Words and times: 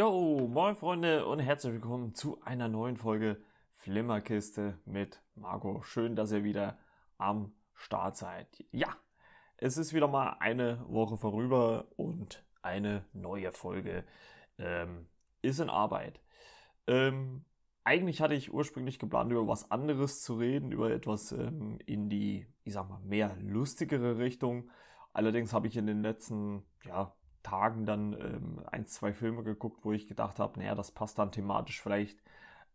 Jo, 0.00 0.48
moin 0.48 0.76
Freunde 0.76 1.26
und 1.26 1.40
herzlich 1.40 1.74
willkommen 1.74 2.14
zu 2.14 2.40
einer 2.40 2.68
neuen 2.68 2.96
Folge 2.96 3.36
Flimmerkiste 3.74 4.78
mit 4.86 5.20
Marco. 5.34 5.82
Schön, 5.82 6.16
dass 6.16 6.32
ihr 6.32 6.42
wieder 6.42 6.78
am 7.18 7.52
Start 7.74 8.16
seid. 8.16 8.64
Ja, 8.72 8.96
es 9.58 9.76
ist 9.76 9.92
wieder 9.92 10.08
mal 10.08 10.38
eine 10.40 10.82
Woche 10.88 11.18
vorüber 11.18 11.88
und 11.96 12.42
eine 12.62 13.04
neue 13.12 13.52
Folge 13.52 14.04
ähm, 14.56 15.06
ist 15.42 15.60
in 15.60 15.68
Arbeit. 15.68 16.22
Ähm, 16.86 17.44
eigentlich 17.84 18.22
hatte 18.22 18.32
ich 18.32 18.54
ursprünglich 18.54 18.98
geplant, 18.98 19.30
über 19.30 19.46
was 19.48 19.70
anderes 19.70 20.22
zu 20.22 20.36
reden, 20.36 20.72
über 20.72 20.90
etwas 20.90 21.32
ähm, 21.32 21.78
in 21.84 22.08
die, 22.08 22.46
ich 22.64 22.72
sag 22.72 22.88
mal, 22.88 23.00
mehr 23.00 23.36
lustigere 23.42 24.16
Richtung. 24.16 24.70
Allerdings 25.12 25.52
habe 25.52 25.66
ich 25.66 25.76
in 25.76 25.86
den 25.86 26.00
letzten, 26.00 26.62
ja, 26.86 27.14
Tagen 27.42 27.86
dann 27.86 28.12
ähm, 28.14 28.62
ein, 28.70 28.86
zwei 28.86 29.12
Filme 29.12 29.42
geguckt, 29.42 29.84
wo 29.84 29.92
ich 29.92 30.06
gedacht 30.06 30.38
habe, 30.38 30.58
naja, 30.58 30.74
das 30.74 30.90
passt 30.90 31.18
dann 31.18 31.32
thematisch 31.32 31.80
vielleicht 31.80 32.18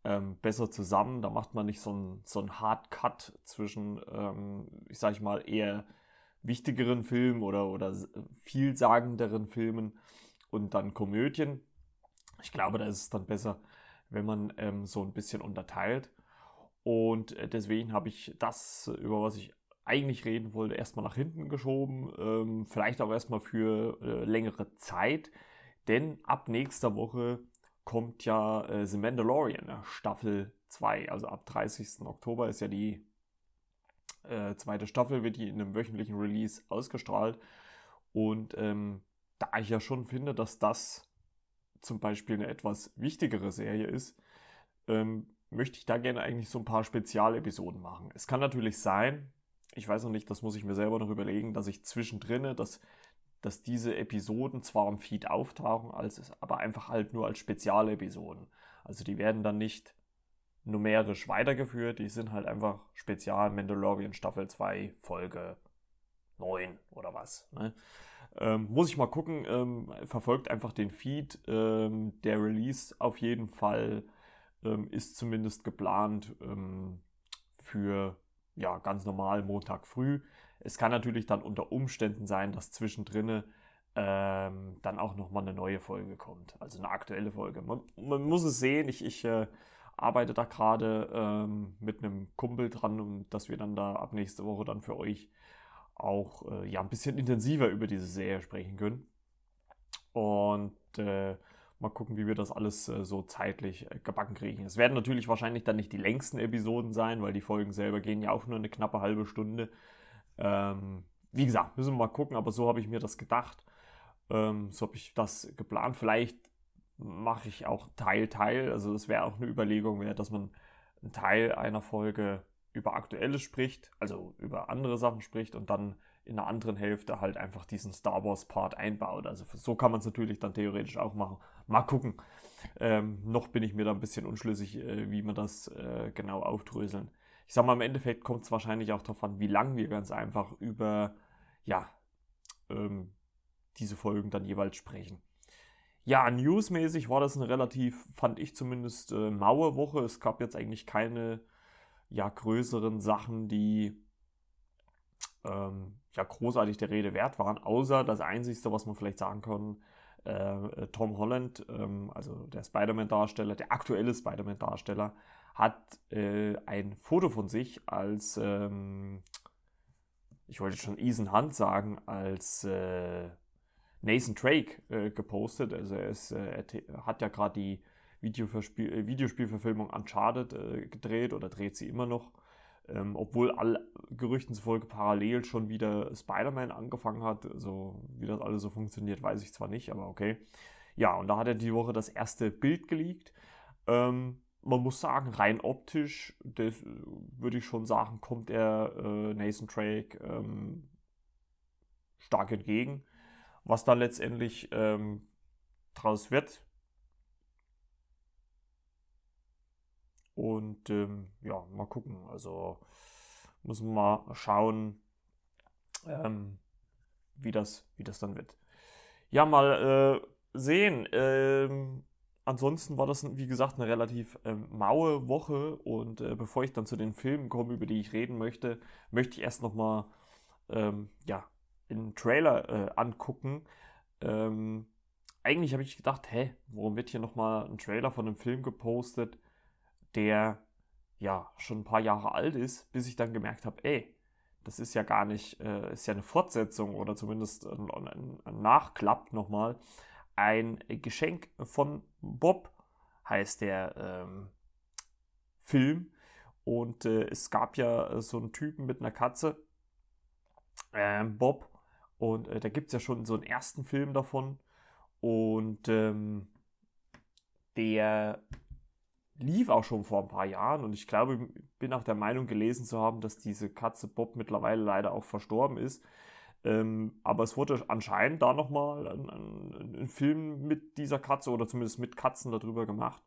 ähm, 0.03 0.37
besser 0.41 0.69
zusammen. 0.71 1.21
Da 1.21 1.29
macht 1.29 1.53
man 1.53 1.65
nicht 1.65 1.81
so 1.81 1.91
einen 1.91 2.21
so 2.25 2.47
Hard 2.47 2.91
Cut 2.91 3.33
zwischen, 3.43 4.01
ähm, 4.11 4.67
ich 4.87 4.99
sage 4.99 5.21
mal, 5.23 5.47
eher 5.47 5.85
wichtigeren 6.43 7.03
Filmen 7.03 7.43
oder, 7.43 7.67
oder 7.67 7.93
vielsagenderen 8.41 9.47
Filmen 9.47 9.93
und 10.51 10.73
dann 10.73 10.93
Komödien. 10.93 11.61
Ich 12.41 12.51
glaube, 12.51 12.77
da 12.77 12.85
ist 12.85 13.01
es 13.01 13.09
dann 13.09 13.25
besser, 13.25 13.59
wenn 14.09 14.25
man 14.25 14.53
ähm, 14.57 14.85
so 14.85 15.03
ein 15.03 15.13
bisschen 15.13 15.41
unterteilt. 15.41 16.11
Und 16.83 17.31
äh, 17.33 17.47
deswegen 17.47 17.93
habe 17.93 18.09
ich 18.09 18.33
das, 18.37 18.91
über 18.99 19.23
was 19.23 19.37
ich 19.37 19.53
eigentlich 19.85 20.25
reden 20.25 20.53
wollte, 20.53 20.75
erstmal 20.75 21.05
nach 21.05 21.15
hinten 21.15 21.47
geschoben. 21.47 22.11
Ähm, 22.17 22.65
vielleicht 22.67 23.01
auch 23.01 23.11
erstmal 23.11 23.39
für 23.39 23.99
äh, 24.01 24.25
längere 24.25 24.75
Zeit. 24.77 25.31
Denn 25.87 26.19
ab 26.23 26.49
nächster 26.49 26.95
Woche 26.95 27.39
kommt 27.83 28.25
ja 28.25 28.65
äh, 28.65 28.85
The 28.85 28.97
Mandalorian, 28.97 29.69
äh, 29.69 29.83
Staffel 29.83 30.51
2. 30.69 31.09
Also 31.09 31.27
ab 31.27 31.45
30. 31.45 32.01
Oktober 32.05 32.49
ist 32.49 32.61
ja 32.61 32.67
die 32.67 33.05
äh, 34.23 34.55
zweite 34.55 34.87
Staffel, 34.87 35.23
wird 35.23 35.37
die 35.37 35.47
in 35.47 35.61
einem 35.61 35.75
wöchentlichen 35.75 36.15
Release 36.15 36.63
ausgestrahlt. 36.69 37.39
Und 38.11 38.55
ähm, 38.57 39.01
da 39.37 39.49
ich 39.59 39.69
ja 39.69 39.79
schon 39.79 40.05
finde, 40.05 40.33
dass 40.33 40.57
das 40.57 41.07
zum 41.81 41.99
Beispiel 41.99 42.35
eine 42.35 42.47
etwas 42.47 42.91
wichtigere 42.95 43.51
Serie 43.51 43.85
ist, 43.85 44.17
ähm, 44.87 45.27
möchte 45.51 45.77
ich 45.77 45.85
da 45.85 45.97
gerne 45.97 46.21
eigentlich 46.21 46.49
so 46.49 46.59
ein 46.59 46.65
paar 46.65 46.83
Spezialepisoden 46.83 47.81
machen. 47.81 48.09
Es 48.15 48.25
kann 48.25 48.39
natürlich 48.39 48.79
sein, 48.79 49.31
ich 49.75 49.87
weiß 49.87 50.03
noch 50.03 50.11
nicht, 50.11 50.29
das 50.29 50.41
muss 50.41 50.55
ich 50.55 50.63
mir 50.63 50.73
selber 50.73 50.97
noch 50.99 51.09
überlegen, 51.09 51.53
dass 51.53 51.67
ich 51.67 51.85
zwischendrin, 51.85 52.55
dass, 52.55 52.79
dass 53.41 53.61
diese 53.61 53.95
Episoden 53.95 54.63
zwar 54.63 54.87
am 54.87 54.99
Feed 54.99 55.29
auftauchen, 55.29 55.91
als, 55.91 56.31
aber 56.41 56.57
einfach 56.57 56.87
halt 56.87 57.13
nur 57.13 57.27
als 57.27 57.37
Spezialepisoden. 57.37 58.47
Also 58.83 59.03
die 59.03 59.17
werden 59.17 59.43
dann 59.43 59.57
nicht 59.57 59.93
numerisch 60.63 61.27
weitergeführt, 61.27 61.99
die 61.99 62.09
sind 62.09 62.31
halt 62.31 62.47
einfach 62.47 62.79
Spezial 62.93 63.51
Mandalorian 63.51 64.13
Staffel 64.13 64.47
2 64.47 64.95
Folge 65.01 65.57
9 66.37 66.79
oder 66.91 67.13
was. 67.13 67.47
Ne? 67.51 67.73
Ähm, 68.37 68.67
muss 68.69 68.89
ich 68.89 68.97
mal 68.97 69.07
gucken, 69.07 69.45
ähm, 69.47 69.93
verfolgt 70.05 70.49
einfach 70.49 70.73
den 70.73 70.89
Feed. 70.89 71.39
Ähm, 71.47 72.13
der 72.23 72.41
Release 72.41 72.95
auf 72.99 73.17
jeden 73.17 73.47
Fall 73.49 74.03
ähm, 74.63 74.89
ist 74.89 75.17
zumindest 75.17 75.63
geplant 75.63 76.35
ähm, 76.41 76.99
für 77.61 78.17
ja, 78.55 78.77
ganz 78.79 79.05
normal 79.05 79.43
Montag 79.43 79.85
früh. 79.87 80.21
Es 80.59 80.77
kann 80.77 80.91
natürlich 80.91 81.25
dann 81.25 81.41
unter 81.41 81.71
Umständen 81.71 82.27
sein, 82.27 82.51
dass 82.51 82.71
zwischendrin 82.71 83.43
ähm, 83.95 84.77
dann 84.81 84.99
auch 84.99 85.15
nochmal 85.15 85.43
eine 85.43 85.53
neue 85.53 85.79
Folge 85.79 86.17
kommt, 86.17 86.55
also 86.59 86.79
eine 86.79 86.89
aktuelle 86.89 87.31
Folge. 87.31 87.61
Man, 87.61 87.81
man 87.95 88.23
muss 88.23 88.43
es 88.43 88.59
sehen, 88.59 88.89
ich, 88.89 89.03
ich 89.03 89.23
äh, 89.23 89.47
arbeite 89.97 90.33
da 90.33 90.43
gerade 90.43 91.09
ähm, 91.13 91.75
mit 91.79 92.03
einem 92.03 92.27
Kumpel 92.35 92.69
dran, 92.69 92.99
um, 92.99 93.29
dass 93.29 93.49
wir 93.49 93.57
dann 93.57 93.75
da 93.75 93.93
ab 93.93 94.13
nächste 94.13 94.43
Woche 94.43 94.65
dann 94.65 94.81
für 94.81 94.97
euch 94.97 95.29
auch 95.95 96.51
äh, 96.51 96.67
ja, 96.69 96.81
ein 96.81 96.89
bisschen 96.89 97.17
intensiver 97.17 97.67
über 97.67 97.87
diese 97.87 98.07
Serie 98.07 98.41
sprechen 98.41 98.75
können. 98.75 99.07
Und 100.11 100.77
äh, 100.97 101.37
Mal 101.79 101.89
gucken, 101.89 102.17
wie 102.17 102.25
wir 102.25 102.35
das 102.35 102.51
alles 102.51 102.87
äh, 102.87 103.03
so 103.03 103.21
zeitlich 103.23 103.89
äh, 103.91 103.99
gebacken 104.03 104.35
kriegen. 104.35 104.65
Es 104.65 104.77
werden 104.77 104.93
natürlich 104.93 105.27
wahrscheinlich 105.27 105.63
dann 105.63 105.75
nicht 105.75 105.91
die 105.91 105.97
längsten 105.97 106.39
Episoden 106.39 106.93
sein, 106.93 107.21
weil 107.21 107.33
die 107.33 107.41
Folgen 107.41 107.73
selber 107.73 107.99
gehen 107.99 108.21
ja 108.21 108.31
auch 108.31 108.47
nur 108.47 108.57
eine 108.57 108.69
knappe 108.69 109.01
halbe 109.01 109.25
Stunde. 109.25 109.69
Ähm, 110.37 111.03
wie 111.31 111.45
gesagt, 111.45 111.77
müssen 111.77 111.93
wir 111.93 111.97
mal 111.97 112.07
gucken, 112.07 112.37
aber 112.37 112.51
so 112.51 112.67
habe 112.67 112.79
ich 112.79 112.87
mir 112.87 112.99
das 112.99 113.17
gedacht. 113.17 113.63
Ähm, 114.29 114.71
so 114.71 114.87
habe 114.87 114.95
ich 114.95 115.13
das 115.13 115.51
geplant. 115.57 115.97
Vielleicht 115.97 116.37
mache 116.97 117.49
ich 117.49 117.65
auch 117.65 117.89
Teil, 117.95 118.27
Teil. 118.27 118.71
Also 118.71 118.93
es 118.93 119.07
wäre 119.07 119.23
auch 119.23 119.37
eine 119.37 119.47
Überlegung, 119.47 119.99
wär, 119.99 120.13
dass 120.13 120.31
man 120.31 120.51
einen 121.01 121.11
Teil 121.11 121.51
einer 121.53 121.81
Folge 121.81 122.43
über 122.73 122.95
Aktuelles 122.95 123.41
spricht, 123.41 123.91
also 123.99 124.33
über 124.37 124.69
andere 124.69 124.97
Sachen 124.97 125.21
spricht 125.21 125.55
und 125.55 125.69
dann 125.69 125.95
in 126.25 126.37
der 126.37 126.47
anderen 126.47 126.75
Hälfte 126.75 127.21
halt 127.21 127.37
einfach 127.37 127.65
diesen 127.65 127.93
Star 127.93 128.23
Wars 128.23 128.45
Part 128.45 128.77
einbaut. 128.77 129.27
Also 129.27 129.45
so 129.55 129.75
kann 129.75 129.91
man 129.91 129.99
es 129.99 130.05
natürlich 130.05 130.39
dann 130.39 130.53
theoretisch 130.53 130.97
auch 130.97 131.13
machen. 131.13 131.37
Mal 131.67 131.83
gucken. 131.83 132.15
Ähm, 132.79 133.19
noch 133.23 133.47
bin 133.47 133.61
ich 133.61 133.75
mir 133.75 133.85
da 133.85 133.91
ein 133.91 133.99
bisschen 133.99 134.25
unschlüssig, 134.25 134.77
äh, 134.77 135.09
wie 135.11 135.21
man 135.21 135.35
das 135.35 135.67
äh, 135.67 136.11
genau 136.15 136.41
aufdröseln. 136.41 137.11
Ich 137.47 137.53
sag 137.53 137.65
mal, 137.65 137.73
im 137.73 137.81
Endeffekt 137.81 138.23
kommt 138.23 138.43
es 138.43 138.51
wahrscheinlich 138.51 138.91
auch 138.91 139.03
darauf 139.03 139.23
an, 139.23 139.39
wie 139.39 139.47
lang 139.47 139.75
wir 139.75 139.87
ganz 139.87 140.11
einfach 140.11 140.51
über, 140.59 141.15
ja, 141.63 141.89
ähm, 142.69 143.11
diese 143.77 143.95
Folgen 143.95 144.31
dann 144.31 144.45
jeweils 144.45 144.75
sprechen. 144.75 145.21
Ja, 146.05 146.29
newsmäßig 146.31 147.07
war 147.09 147.19
das 147.19 147.35
eine 147.35 147.49
relativ, 147.49 148.07
fand 148.15 148.39
ich 148.39 148.55
zumindest, 148.55 149.11
äh, 149.11 149.29
maue 149.29 149.75
Woche. 149.75 149.99
Es 149.99 150.19
gab 150.19 150.41
jetzt 150.41 150.55
eigentlich 150.55 150.87
keine, 150.87 151.41
ja, 152.09 152.29
größeren 152.29 152.99
Sachen, 152.99 153.47
die 153.47 154.03
ähm, 155.43 155.95
ja 156.15 156.23
großartig 156.23 156.77
der 156.77 156.89
Rede 156.89 157.13
wert 157.13 157.39
waren, 157.39 157.57
außer 157.57 158.03
das 158.03 158.21
Einzige, 158.21 158.71
was 158.71 158.85
man 158.85 158.95
vielleicht 158.95 159.19
sagen 159.19 159.41
kann, 159.41 159.77
äh, 160.23 160.87
Tom 160.87 161.17
Holland, 161.17 161.65
ähm, 161.69 162.11
also 162.13 162.47
der 162.47 162.63
Spider-Man-Darsteller, 162.63 163.55
der 163.55 163.71
aktuelle 163.71 164.13
Spider-Man-Darsteller, 164.13 165.13
hat 165.53 165.99
äh, 166.09 166.55
ein 166.65 166.95
Foto 166.97 167.29
von 167.29 167.47
sich 167.47 167.81
als, 167.85 168.37
ähm, 168.41 169.23
ich 170.47 170.59
wollte 170.59 170.77
schon 170.77 170.97
Ethan 170.97 171.31
Hunt 171.31 171.53
sagen, 171.55 171.99
als 172.05 172.63
äh, 172.65 173.29
Nathan 174.01 174.35
Drake 174.35 174.81
äh, 174.89 175.09
gepostet. 175.11 175.73
Also 175.73 175.95
er, 175.95 176.09
ist, 176.09 176.31
äh, 176.31 176.63
er 176.87 177.05
hat 177.05 177.21
ja 177.21 177.29
gerade 177.29 177.59
die 177.59 177.81
äh, 178.21 179.07
Videospielverfilmung 179.07 179.89
Uncharted 179.89 180.91
gedreht 180.91 181.33
oder 181.33 181.49
dreht 181.49 181.75
sie 181.75 181.87
immer 181.87 182.05
noch. 182.05 182.31
Ähm, 182.89 183.15
obwohl 183.15 183.51
all 183.51 183.85
Gerüchten 184.11 184.53
zufolge 184.53 184.85
parallel 184.85 185.43
schon 185.43 185.69
wieder 185.69 186.13
Spider-Man 186.15 186.71
angefangen 186.71 187.23
hat. 187.23 187.45
Also 187.45 187.95
wie 188.17 188.27
das 188.27 188.41
alles 188.41 188.61
so 188.61 188.69
funktioniert, 188.69 189.21
weiß 189.21 189.41
ich 189.41 189.53
zwar 189.53 189.67
nicht, 189.67 189.91
aber 189.91 190.07
okay. 190.07 190.37
Ja, 190.95 191.15
und 191.15 191.27
da 191.27 191.37
hat 191.37 191.47
er 191.47 191.55
die 191.55 191.73
Woche 191.73 191.93
das 191.93 192.09
erste 192.09 192.51
Bild 192.51 192.87
geleakt. 192.87 193.33
Ähm, 193.87 194.41
man 194.61 194.81
muss 194.81 194.99
sagen, 194.99 195.31
rein 195.31 195.61
optisch, 195.61 196.35
das, 196.43 196.83
würde 197.37 197.57
ich 197.57 197.65
schon 197.65 197.85
sagen, 197.85 198.19
kommt 198.19 198.49
er 198.49 198.93
äh, 198.97 199.33
Nathan 199.33 199.67
Drake 199.67 200.17
ähm, 200.23 200.89
stark 202.17 202.51
entgegen. 202.51 203.03
Was 203.63 203.83
dann 203.83 203.99
letztendlich 203.99 204.69
ähm, 204.71 205.27
draus 205.93 206.31
wird, 206.31 206.64
Und 210.35 210.89
ähm, 210.89 211.29
ja, 211.41 211.65
mal 211.71 211.87
gucken. 211.87 212.27
Also 212.29 212.77
muss 213.63 213.81
man 213.81 213.93
mal 213.93 214.35
schauen, 214.35 215.01
ähm, 216.07 216.59
wie, 217.37 217.51
das, 217.51 217.87
wie 217.97 218.03
das 218.03 218.19
dann 218.19 218.35
wird. 218.35 218.57
Ja, 219.31 219.45
mal 219.45 220.21
äh, 220.21 220.27
sehen. 220.53 221.07
Ähm, 221.11 222.03
ansonsten 222.43 222.97
war 222.97 223.07
das, 223.07 223.37
wie 223.37 223.47
gesagt, 223.47 223.75
eine 223.75 223.87
relativ 223.87 224.37
ähm, 224.45 224.67
maue 224.69 225.27
Woche. 225.27 225.77
Und 225.77 226.21
äh, 226.21 226.35
bevor 226.35 226.63
ich 226.63 226.73
dann 226.73 226.85
zu 226.85 226.95
den 226.95 227.13
Filmen 227.13 227.49
komme, 227.49 227.73
über 227.73 227.85
die 227.85 227.99
ich 227.99 228.13
reden 228.13 228.37
möchte, 228.37 228.79
möchte 229.11 229.37
ich 229.37 229.41
erst 229.41 229.61
nochmal 229.61 230.05
ähm, 230.69 231.09
ja, 231.25 231.45
einen 231.89 232.15
Trailer 232.15 232.69
äh, 232.69 232.91
angucken. 232.95 233.65
Ähm, 234.21 234.87
eigentlich 235.43 235.73
habe 235.73 235.83
ich 235.83 235.97
gedacht, 235.97 236.31
hä, 236.31 236.55
warum 236.67 236.95
wird 236.95 237.09
hier 237.09 237.19
nochmal 237.19 237.65
ein 237.65 237.77
Trailer 237.77 238.11
von 238.11 238.27
einem 238.27 238.35
Film 238.35 238.63
gepostet? 238.63 239.37
Der 240.15 240.59
ja 241.19 241.51
schon 241.57 241.79
ein 241.79 241.83
paar 241.83 241.99
Jahre 241.99 242.33
alt 242.33 242.55
ist, 242.55 242.91
bis 242.91 243.07
ich 243.07 243.15
dann 243.15 243.33
gemerkt 243.33 243.65
habe, 243.65 243.83
ey, 243.83 244.15
das 244.63 244.79
ist 244.79 244.93
ja 244.95 245.03
gar 245.03 245.25
nicht, 245.25 245.59
äh, 245.59 245.93
ist 245.93 246.07
ja 246.07 246.13
eine 246.13 246.23
Fortsetzung 246.23 246.95
oder 246.95 247.15
zumindest 247.15 247.67
ein, 247.67 247.89
ein, 247.91 248.39
ein 248.43 248.61
Nachklapp 248.61 249.31
nochmal. 249.31 249.79
Ein 250.35 250.79
Geschenk 250.87 251.49
von 251.61 252.03
Bob 252.21 252.71
heißt 253.29 253.61
der 253.61 253.95
ähm, 253.95 254.49
Film. 255.61 256.11
Und 256.63 257.05
äh, 257.05 257.27
es 257.29 257.51
gab 257.51 257.77
ja 257.77 258.19
so 258.21 258.37
einen 258.37 258.51
Typen 258.51 258.87
mit 258.87 258.99
einer 258.99 259.11
Katze, 259.11 259.55
äh, 260.93 261.23
Bob. 261.23 261.69
Und 262.17 262.47
äh, 262.47 262.59
da 262.59 262.69
gibt 262.69 262.87
es 262.87 262.93
ja 262.93 262.99
schon 262.99 263.25
so 263.25 263.35
einen 263.35 263.43
ersten 263.43 263.85
Film 263.85 264.13
davon. 264.13 264.57
Und 265.21 265.87
ähm, 265.89 266.47
der 267.77 268.41
lief 269.39 269.69
auch 269.69 269.83
schon 269.83 270.03
vor 270.03 270.21
ein 270.21 270.27
paar 270.27 270.45
Jahren 270.45 270.83
und 270.83 270.93
ich 270.93 271.07
glaube, 271.07 271.49
bin 271.79 271.93
auch 271.93 272.03
der 272.03 272.15
Meinung 272.15 272.47
gelesen 272.47 272.85
zu 272.85 272.99
haben, 272.99 273.21
dass 273.21 273.37
diese 273.37 273.69
Katze 273.69 274.07
Bob 274.07 274.35
mittlerweile 274.35 274.81
leider 274.83 275.11
auch 275.11 275.23
verstorben 275.23 275.77
ist. 275.77 276.03
Ähm, 276.63 277.19
aber 277.23 277.43
es 277.43 277.57
wurde 277.57 277.83
anscheinend 277.89 278.41
da 278.41 278.53
nochmal 278.53 279.07
ein, 279.07 279.29
ein, 279.29 279.95
ein 280.01 280.07
Film 280.07 280.67
mit 280.67 280.97
dieser 280.97 281.19
Katze 281.19 281.51
oder 281.51 281.67
zumindest 281.67 281.99
mit 281.99 282.17
Katzen 282.17 282.51
darüber 282.51 282.85
gemacht. 282.85 283.21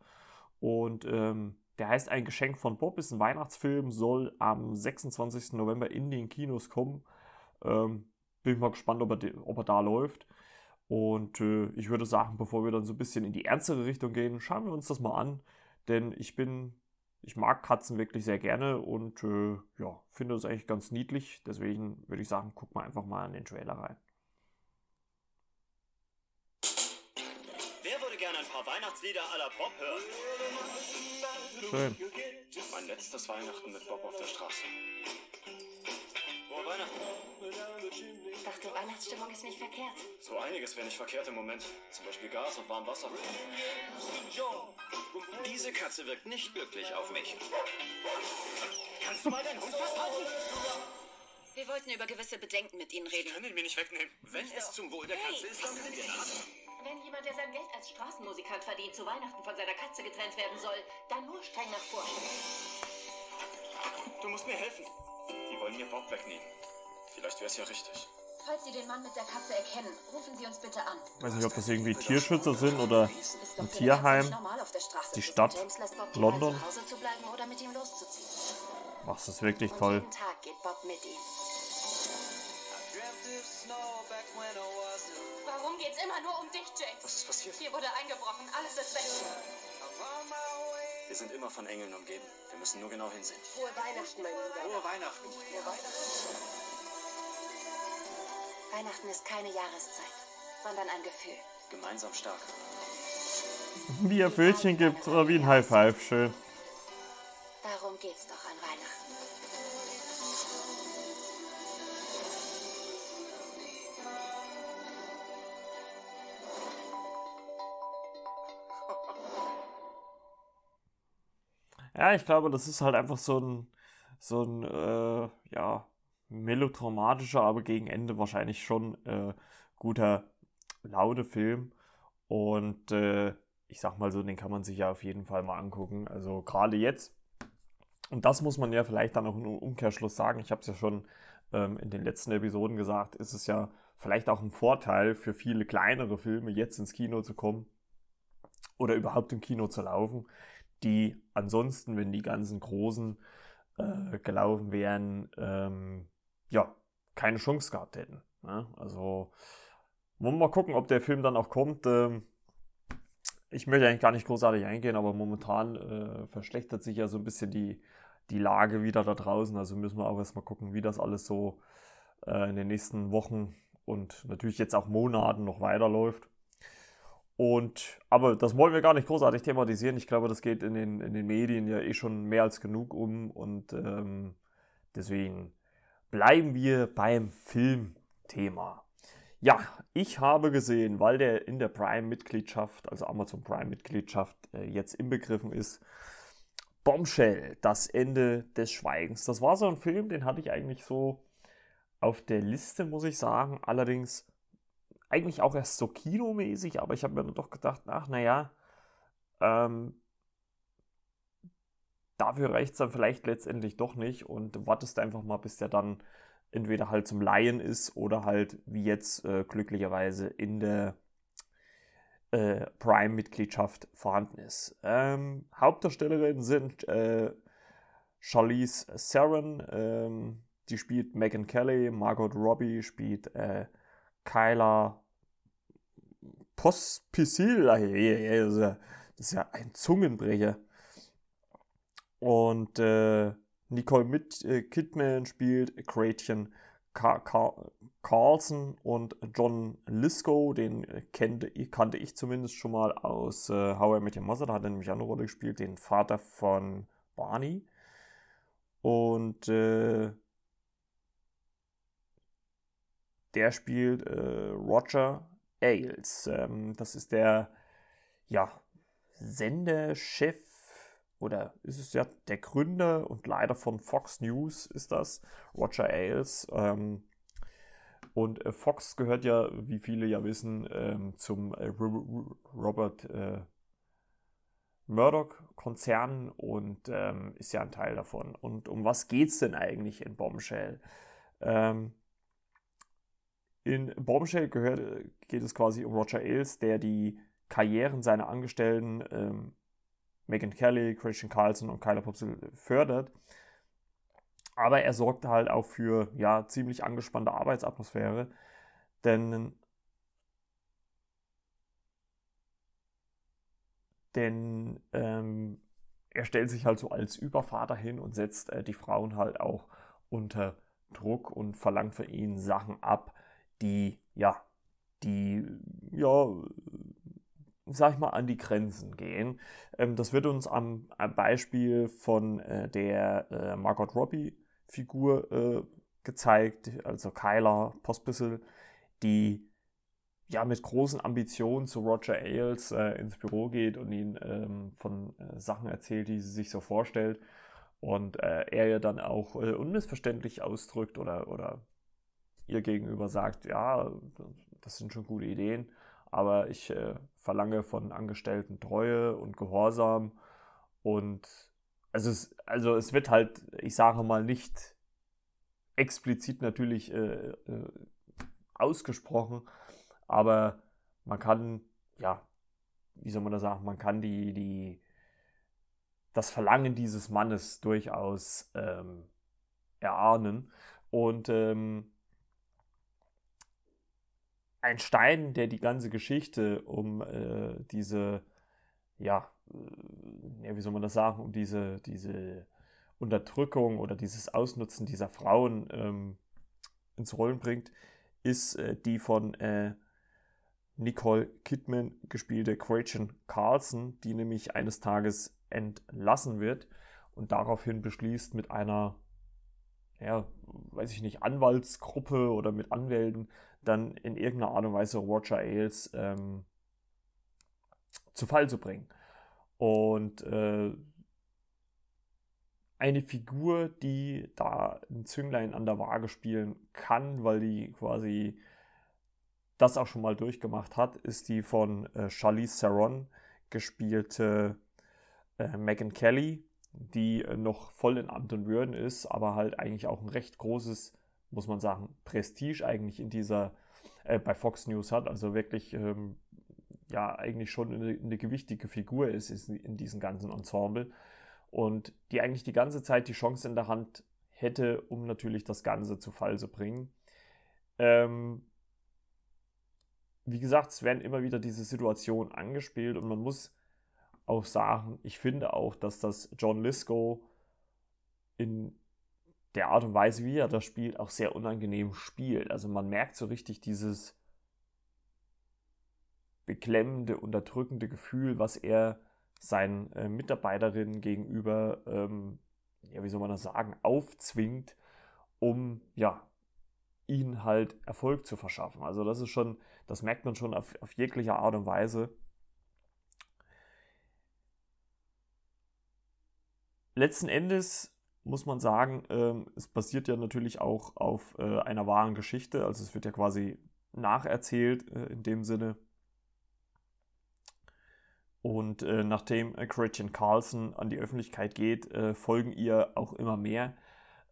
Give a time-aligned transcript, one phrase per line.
[0.61, 5.53] Und ähm, der heißt Ein Geschenk von Bob, ist ein Weihnachtsfilm, soll am 26.
[5.53, 7.05] November in den Kinos kommen.
[7.65, 8.11] Ähm,
[8.43, 10.27] bin ich mal gespannt, ob er, ob er da läuft.
[10.89, 14.13] Und äh, ich würde sagen, bevor wir dann so ein bisschen in die ernstere Richtung
[14.13, 15.41] gehen, schauen wir uns das mal an.
[15.89, 16.79] Denn ich bin,
[17.23, 21.43] ich mag Katzen wirklich sehr gerne und äh, ja, finde das eigentlich ganz niedlich.
[21.47, 23.97] Deswegen würde ich sagen, guck mal einfach mal in den Trailer rein.
[27.83, 30.03] Wer würde gerne ein paar Weihnachtslieder la Bob hören?
[31.71, 31.97] Schön.
[32.73, 34.63] Mein letztes Weihnachten mit Bob auf der Straße.
[36.49, 37.01] Frohe Weihnachten.
[38.45, 39.95] Dachte, Weihnachtsstimmung ist nicht verkehrt.
[40.21, 41.65] So einiges wäre nicht verkehrt im Moment.
[41.91, 43.09] Zum Beispiel Gas und warm Wasser.
[45.47, 47.37] Diese Katze wirkt nicht glücklich auf mich.
[49.05, 50.27] Kannst du mal deinen Hund festhalten?
[51.55, 53.33] Wir wollten über gewisse Bedenken mit Ihnen reden.
[53.33, 54.11] kann ihn mir nicht wegnehmen.
[54.23, 56.43] Wenn es zum Wohl der Katze ist, dann sind wir das.
[56.85, 60.59] Wenn jemand, der sein Geld als Straßenmusikant verdient, zu Weihnachten von seiner Katze getrennt werden
[60.61, 60.77] soll,
[61.09, 62.23] dann nur streng nach Vorschrift.
[64.23, 64.87] Du musst mir helfen.
[65.29, 66.47] Die wollen mir Bob wegnehmen.
[67.15, 68.07] Vielleicht wäre es ja richtig.
[68.49, 70.97] Falls Sie den Mann mit der Katze erkennen, rufen Sie uns bitte an.
[71.21, 73.11] weiß nicht, ob das irgendwie Tierschützer sind oder
[73.59, 74.35] ein Tierheim.
[75.15, 75.55] die Stadt
[76.15, 76.59] London.
[79.07, 80.03] Ach, das ist wirklich toll.
[85.45, 87.05] Warum geht's immer nur um dich, James?
[87.05, 87.55] Was ist passiert?
[87.57, 89.05] Hier wurde eingebrochen, alles ist weg.
[91.07, 92.25] Wir sind immer von Engeln umgeben.
[92.49, 93.41] Wir müssen nur genau hinsehen.
[93.55, 94.71] Frohe Weihnachten, mein Lieber.
[94.71, 95.29] Frohe Weihnachten.
[95.29, 96.68] Weihnachten
[99.19, 100.13] ist keine Jahreszeit,
[100.63, 101.35] sondern ein Gefühl.
[101.71, 102.41] Gemeinsam stark.
[104.03, 106.33] Wie er Bildchen gibt, oder wie ein High Five, schön.
[107.63, 108.99] Darum geht's doch an Weihnachten.
[121.95, 123.73] Ja, ich glaube, das ist halt einfach so ein,
[124.19, 125.87] so ein, äh, ja,
[126.29, 129.33] melodramatischer, aber gegen Ende wahrscheinlich schon äh,
[129.77, 130.25] guter
[130.83, 131.73] Laune-Film.
[132.29, 133.35] Und äh,
[133.69, 136.09] ich sag mal so, den kann man sich ja auf jeden Fall mal angucken.
[136.09, 137.15] Also gerade jetzt.
[138.11, 140.41] Und das muss man ja vielleicht dann auch im Umkehrschluss sagen.
[140.41, 141.07] Ich habe es ja schon
[141.53, 145.65] ähm, in den letzten Episoden gesagt, ist es ja vielleicht auch ein Vorteil für viele
[145.65, 147.67] kleinere Filme, jetzt ins Kino zu kommen
[148.79, 150.27] oder überhaupt im Kino zu laufen,
[150.83, 153.19] die ansonsten, wenn die ganzen großen
[153.79, 156.09] äh, gelaufen wären, ähm,
[156.51, 156.75] ja,
[157.15, 158.23] keine Chance gehabt hätten.
[158.43, 158.67] Ne?
[158.77, 159.31] Also
[160.19, 161.87] wollen wir mal gucken, ob der Film dann auch kommt.
[161.87, 162.23] Ähm,
[163.51, 167.25] ich möchte eigentlich gar nicht großartig eingehen, aber momentan äh, verschlechtert sich ja so ein
[167.25, 167.81] bisschen die,
[168.31, 169.57] die Lage wieder da draußen.
[169.57, 171.61] Also müssen wir auch erstmal gucken, wie das alles so
[172.27, 173.55] äh, in den nächsten Wochen
[173.85, 176.29] und natürlich jetzt auch Monaten noch weiterläuft.
[177.37, 179.97] Und, aber das wollen wir gar nicht großartig thematisieren.
[179.97, 182.93] Ich glaube, das geht in den, in den Medien ja eh schon mehr als genug
[182.93, 183.31] um.
[183.31, 184.35] Und ähm,
[184.97, 185.53] deswegen
[186.11, 188.85] bleiben wir beim Filmthema.
[189.41, 189.61] Ja,
[189.93, 195.81] ich habe gesehen, weil der in der Prime-Mitgliedschaft, also Amazon Prime-Mitgliedschaft, äh, jetzt inbegriffen ist,
[196.83, 199.25] Bombshell, das Ende des Schweigens.
[199.25, 201.25] Das war so ein Film, den hatte ich eigentlich so
[202.01, 203.61] auf der Liste, muss ich sagen.
[203.63, 204.27] Allerdings
[205.09, 208.53] eigentlich auch erst so kinomäßig, aber ich habe mir dann doch gedacht, ach naja,
[209.41, 210.01] ähm,
[212.19, 216.03] dafür reicht es dann vielleicht letztendlich doch nicht und wartest einfach mal, bis der dann
[216.53, 220.97] entweder halt zum Laien ist oder halt wie jetzt äh, glücklicherweise in der
[222.31, 224.77] äh, Prime-Mitgliedschaft vorhanden ist.
[224.83, 227.33] Ähm, Hauptdarstellerinnen sind äh,
[228.21, 233.67] Charlize Theron, ähm, die spielt Megan Kelly, Margot Robbie spielt äh,
[234.25, 235.03] Kyla
[236.57, 237.81] Pospisil, das
[238.53, 238.79] ist ja-
[239.17, 240.59] das ist ja ein Zungenbrecher.
[242.21, 243.33] Und äh,
[243.69, 246.53] Nicole Mit äh, Kidman spielt Gretchen
[246.95, 247.71] Car Car
[248.03, 254.03] Carlson und John Lisco, den kannte, kannte ich zumindest schon mal aus äh, How I
[254.03, 257.67] Met Your Mother, da hat er nämlich eine Rolle gespielt, den Vater von Barney.
[258.81, 260.13] Und äh,
[263.35, 265.29] der spielt äh, Roger
[265.61, 266.29] Ailes.
[266.29, 267.51] Ähm, das ist der
[268.29, 268.61] ja,
[269.15, 270.48] Senderchef
[271.19, 275.23] oder ist es ja der Gründer und Leiter von Fox News ist das,
[275.57, 276.47] Roger Ailes.
[276.53, 277.03] Ähm,
[278.15, 283.05] und äh, Fox gehört ja, wie viele ja wissen, ähm, zum äh, Ro- Ro- Robert,
[283.11, 283.39] äh,
[284.89, 288.35] Murdoch-Konzern und ähm, ist ja ein Teil davon.
[288.35, 290.81] Und um was geht es denn eigentlich in Bombshell?
[291.41, 291.93] Ähm,
[293.65, 294.81] in Bombshell gehört,
[295.29, 299.53] geht es quasi um Roger Ailes, der die Karrieren seiner Angestellten ähm,
[300.29, 303.11] Megan Kelly, Christian Carlson und Kyler Popsel fördert.
[304.57, 308.29] Aber er sorgt halt auch für ja, ziemlich angespannte Arbeitsatmosphäre,
[309.05, 309.53] denn
[314.15, 315.61] denn ähm,
[316.11, 319.69] er stellt sich halt so als Übervater hin und setzt äh, die Frauen halt auch
[320.11, 320.57] unter
[320.93, 323.15] Druck und verlangt für ihn Sachen ab,
[323.63, 324.43] die, ja,
[325.05, 325.47] die,
[325.93, 326.27] ja,
[327.71, 329.41] sag ich mal, an die Grenzen gehen.
[329.79, 335.63] Ähm, das wird uns am, am Beispiel von äh, der äh, Margot Robbie-Figur äh,
[336.05, 338.41] gezeigt, also Kyla Pospisil,
[339.03, 339.45] die
[340.29, 345.15] ja mit großen Ambitionen zu Roger Ailes äh, ins Büro geht und ihn ähm, von
[345.19, 347.21] äh, Sachen erzählt, die sie sich so vorstellt.
[347.81, 351.61] Und äh, er ja dann auch unmissverständlich ausdrückt oder, oder
[352.49, 353.93] ihr gegenüber sagt, ja,
[354.63, 355.69] das sind schon gute Ideen,
[356.11, 360.13] aber ich äh, verlange von Angestellten Treue und Gehorsam.
[360.83, 361.29] Und
[361.93, 364.75] also es, also es wird halt, ich sage mal, nicht
[365.77, 367.69] explizit natürlich äh, äh,
[368.55, 369.43] ausgesprochen,
[370.07, 370.63] aber
[371.05, 371.61] man kann,
[371.99, 372.21] ja,
[372.97, 374.83] wie soll man das sagen, man kann die, die,
[376.13, 379.05] das Verlangen dieses Mannes durchaus ähm,
[379.81, 380.51] erahnen.
[380.91, 381.93] Und ähm,
[384.61, 388.23] ein Stein, der die ganze Geschichte um äh, diese,
[388.99, 389.31] ja,
[390.43, 392.47] äh, wie soll man das sagen, um diese, diese
[392.99, 396.17] Unterdrückung oder dieses Ausnutzen dieser Frauen ähm,
[396.97, 397.71] ins Rollen bringt,
[398.23, 399.75] ist äh, die von äh,
[400.77, 406.69] Nicole Kidman gespielte Gretchen Carlson, die nämlich eines Tages entlassen wird
[407.15, 408.95] und daraufhin beschließt, mit einer,
[410.01, 410.27] ja,
[410.73, 413.29] weiß ich nicht, Anwaltsgruppe oder mit Anwälten
[413.63, 416.45] dann in irgendeiner Art und Weise Roger Ailes ähm,
[418.15, 418.89] zu Fall zu bringen.
[419.59, 420.73] Und äh,
[422.79, 428.39] eine Figur, die da ein Zünglein an der Waage spielen kann, weil die quasi
[429.59, 433.09] das auch schon mal durchgemacht hat, ist die von äh, Charlize Theron
[433.51, 434.57] gespielte
[435.39, 436.45] äh, Megan Kelly,
[436.79, 440.39] die äh, noch voll in Amt und Würden ist, aber halt eigentlich auch ein recht
[440.39, 440.93] großes,
[441.31, 443.53] muss man sagen, Prestige eigentlich in dieser,
[444.05, 446.17] äh, bei Fox News hat, also wirklich, ähm,
[446.91, 450.91] ja, eigentlich schon eine, eine gewichtige Figur ist, ist in diesem ganzen Ensemble
[451.51, 455.63] und die eigentlich die ganze Zeit die Chance in der Hand hätte, um natürlich das
[455.63, 456.91] Ganze zu Fall zu bringen.
[457.79, 458.43] Ähm,
[460.25, 463.55] wie gesagt, es werden immer wieder diese Situationen angespielt und man muss
[464.29, 467.25] auch sagen, ich finde auch, dass das John Lisco
[468.37, 468.79] in
[469.55, 472.51] der Art und Weise, wie er das spielt, auch sehr unangenehm spielt.
[472.51, 474.17] Also man merkt so richtig dieses
[476.47, 479.01] beklemmende, unterdrückende Gefühl, was er
[479.41, 482.39] seinen äh, Mitarbeiterinnen gegenüber, ähm,
[482.91, 484.77] ja, wie soll man das sagen, aufzwingt,
[485.39, 486.23] um ja
[487.07, 488.83] ihnen halt Erfolg zu verschaffen.
[488.83, 492.11] Also das ist schon, das merkt man schon auf, auf jegliche Art und Weise.
[496.99, 502.17] Letzten Endes muss man sagen, ähm, es basiert ja natürlich auch auf äh, einer wahren
[502.17, 502.65] Geschichte.
[502.65, 503.57] Also es wird ja quasi
[503.93, 505.77] nacherzählt äh, in dem Sinne.
[508.43, 513.77] Und äh, nachdem Gretchen Carlson an die Öffentlichkeit geht, äh, folgen ihr auch immer mehr.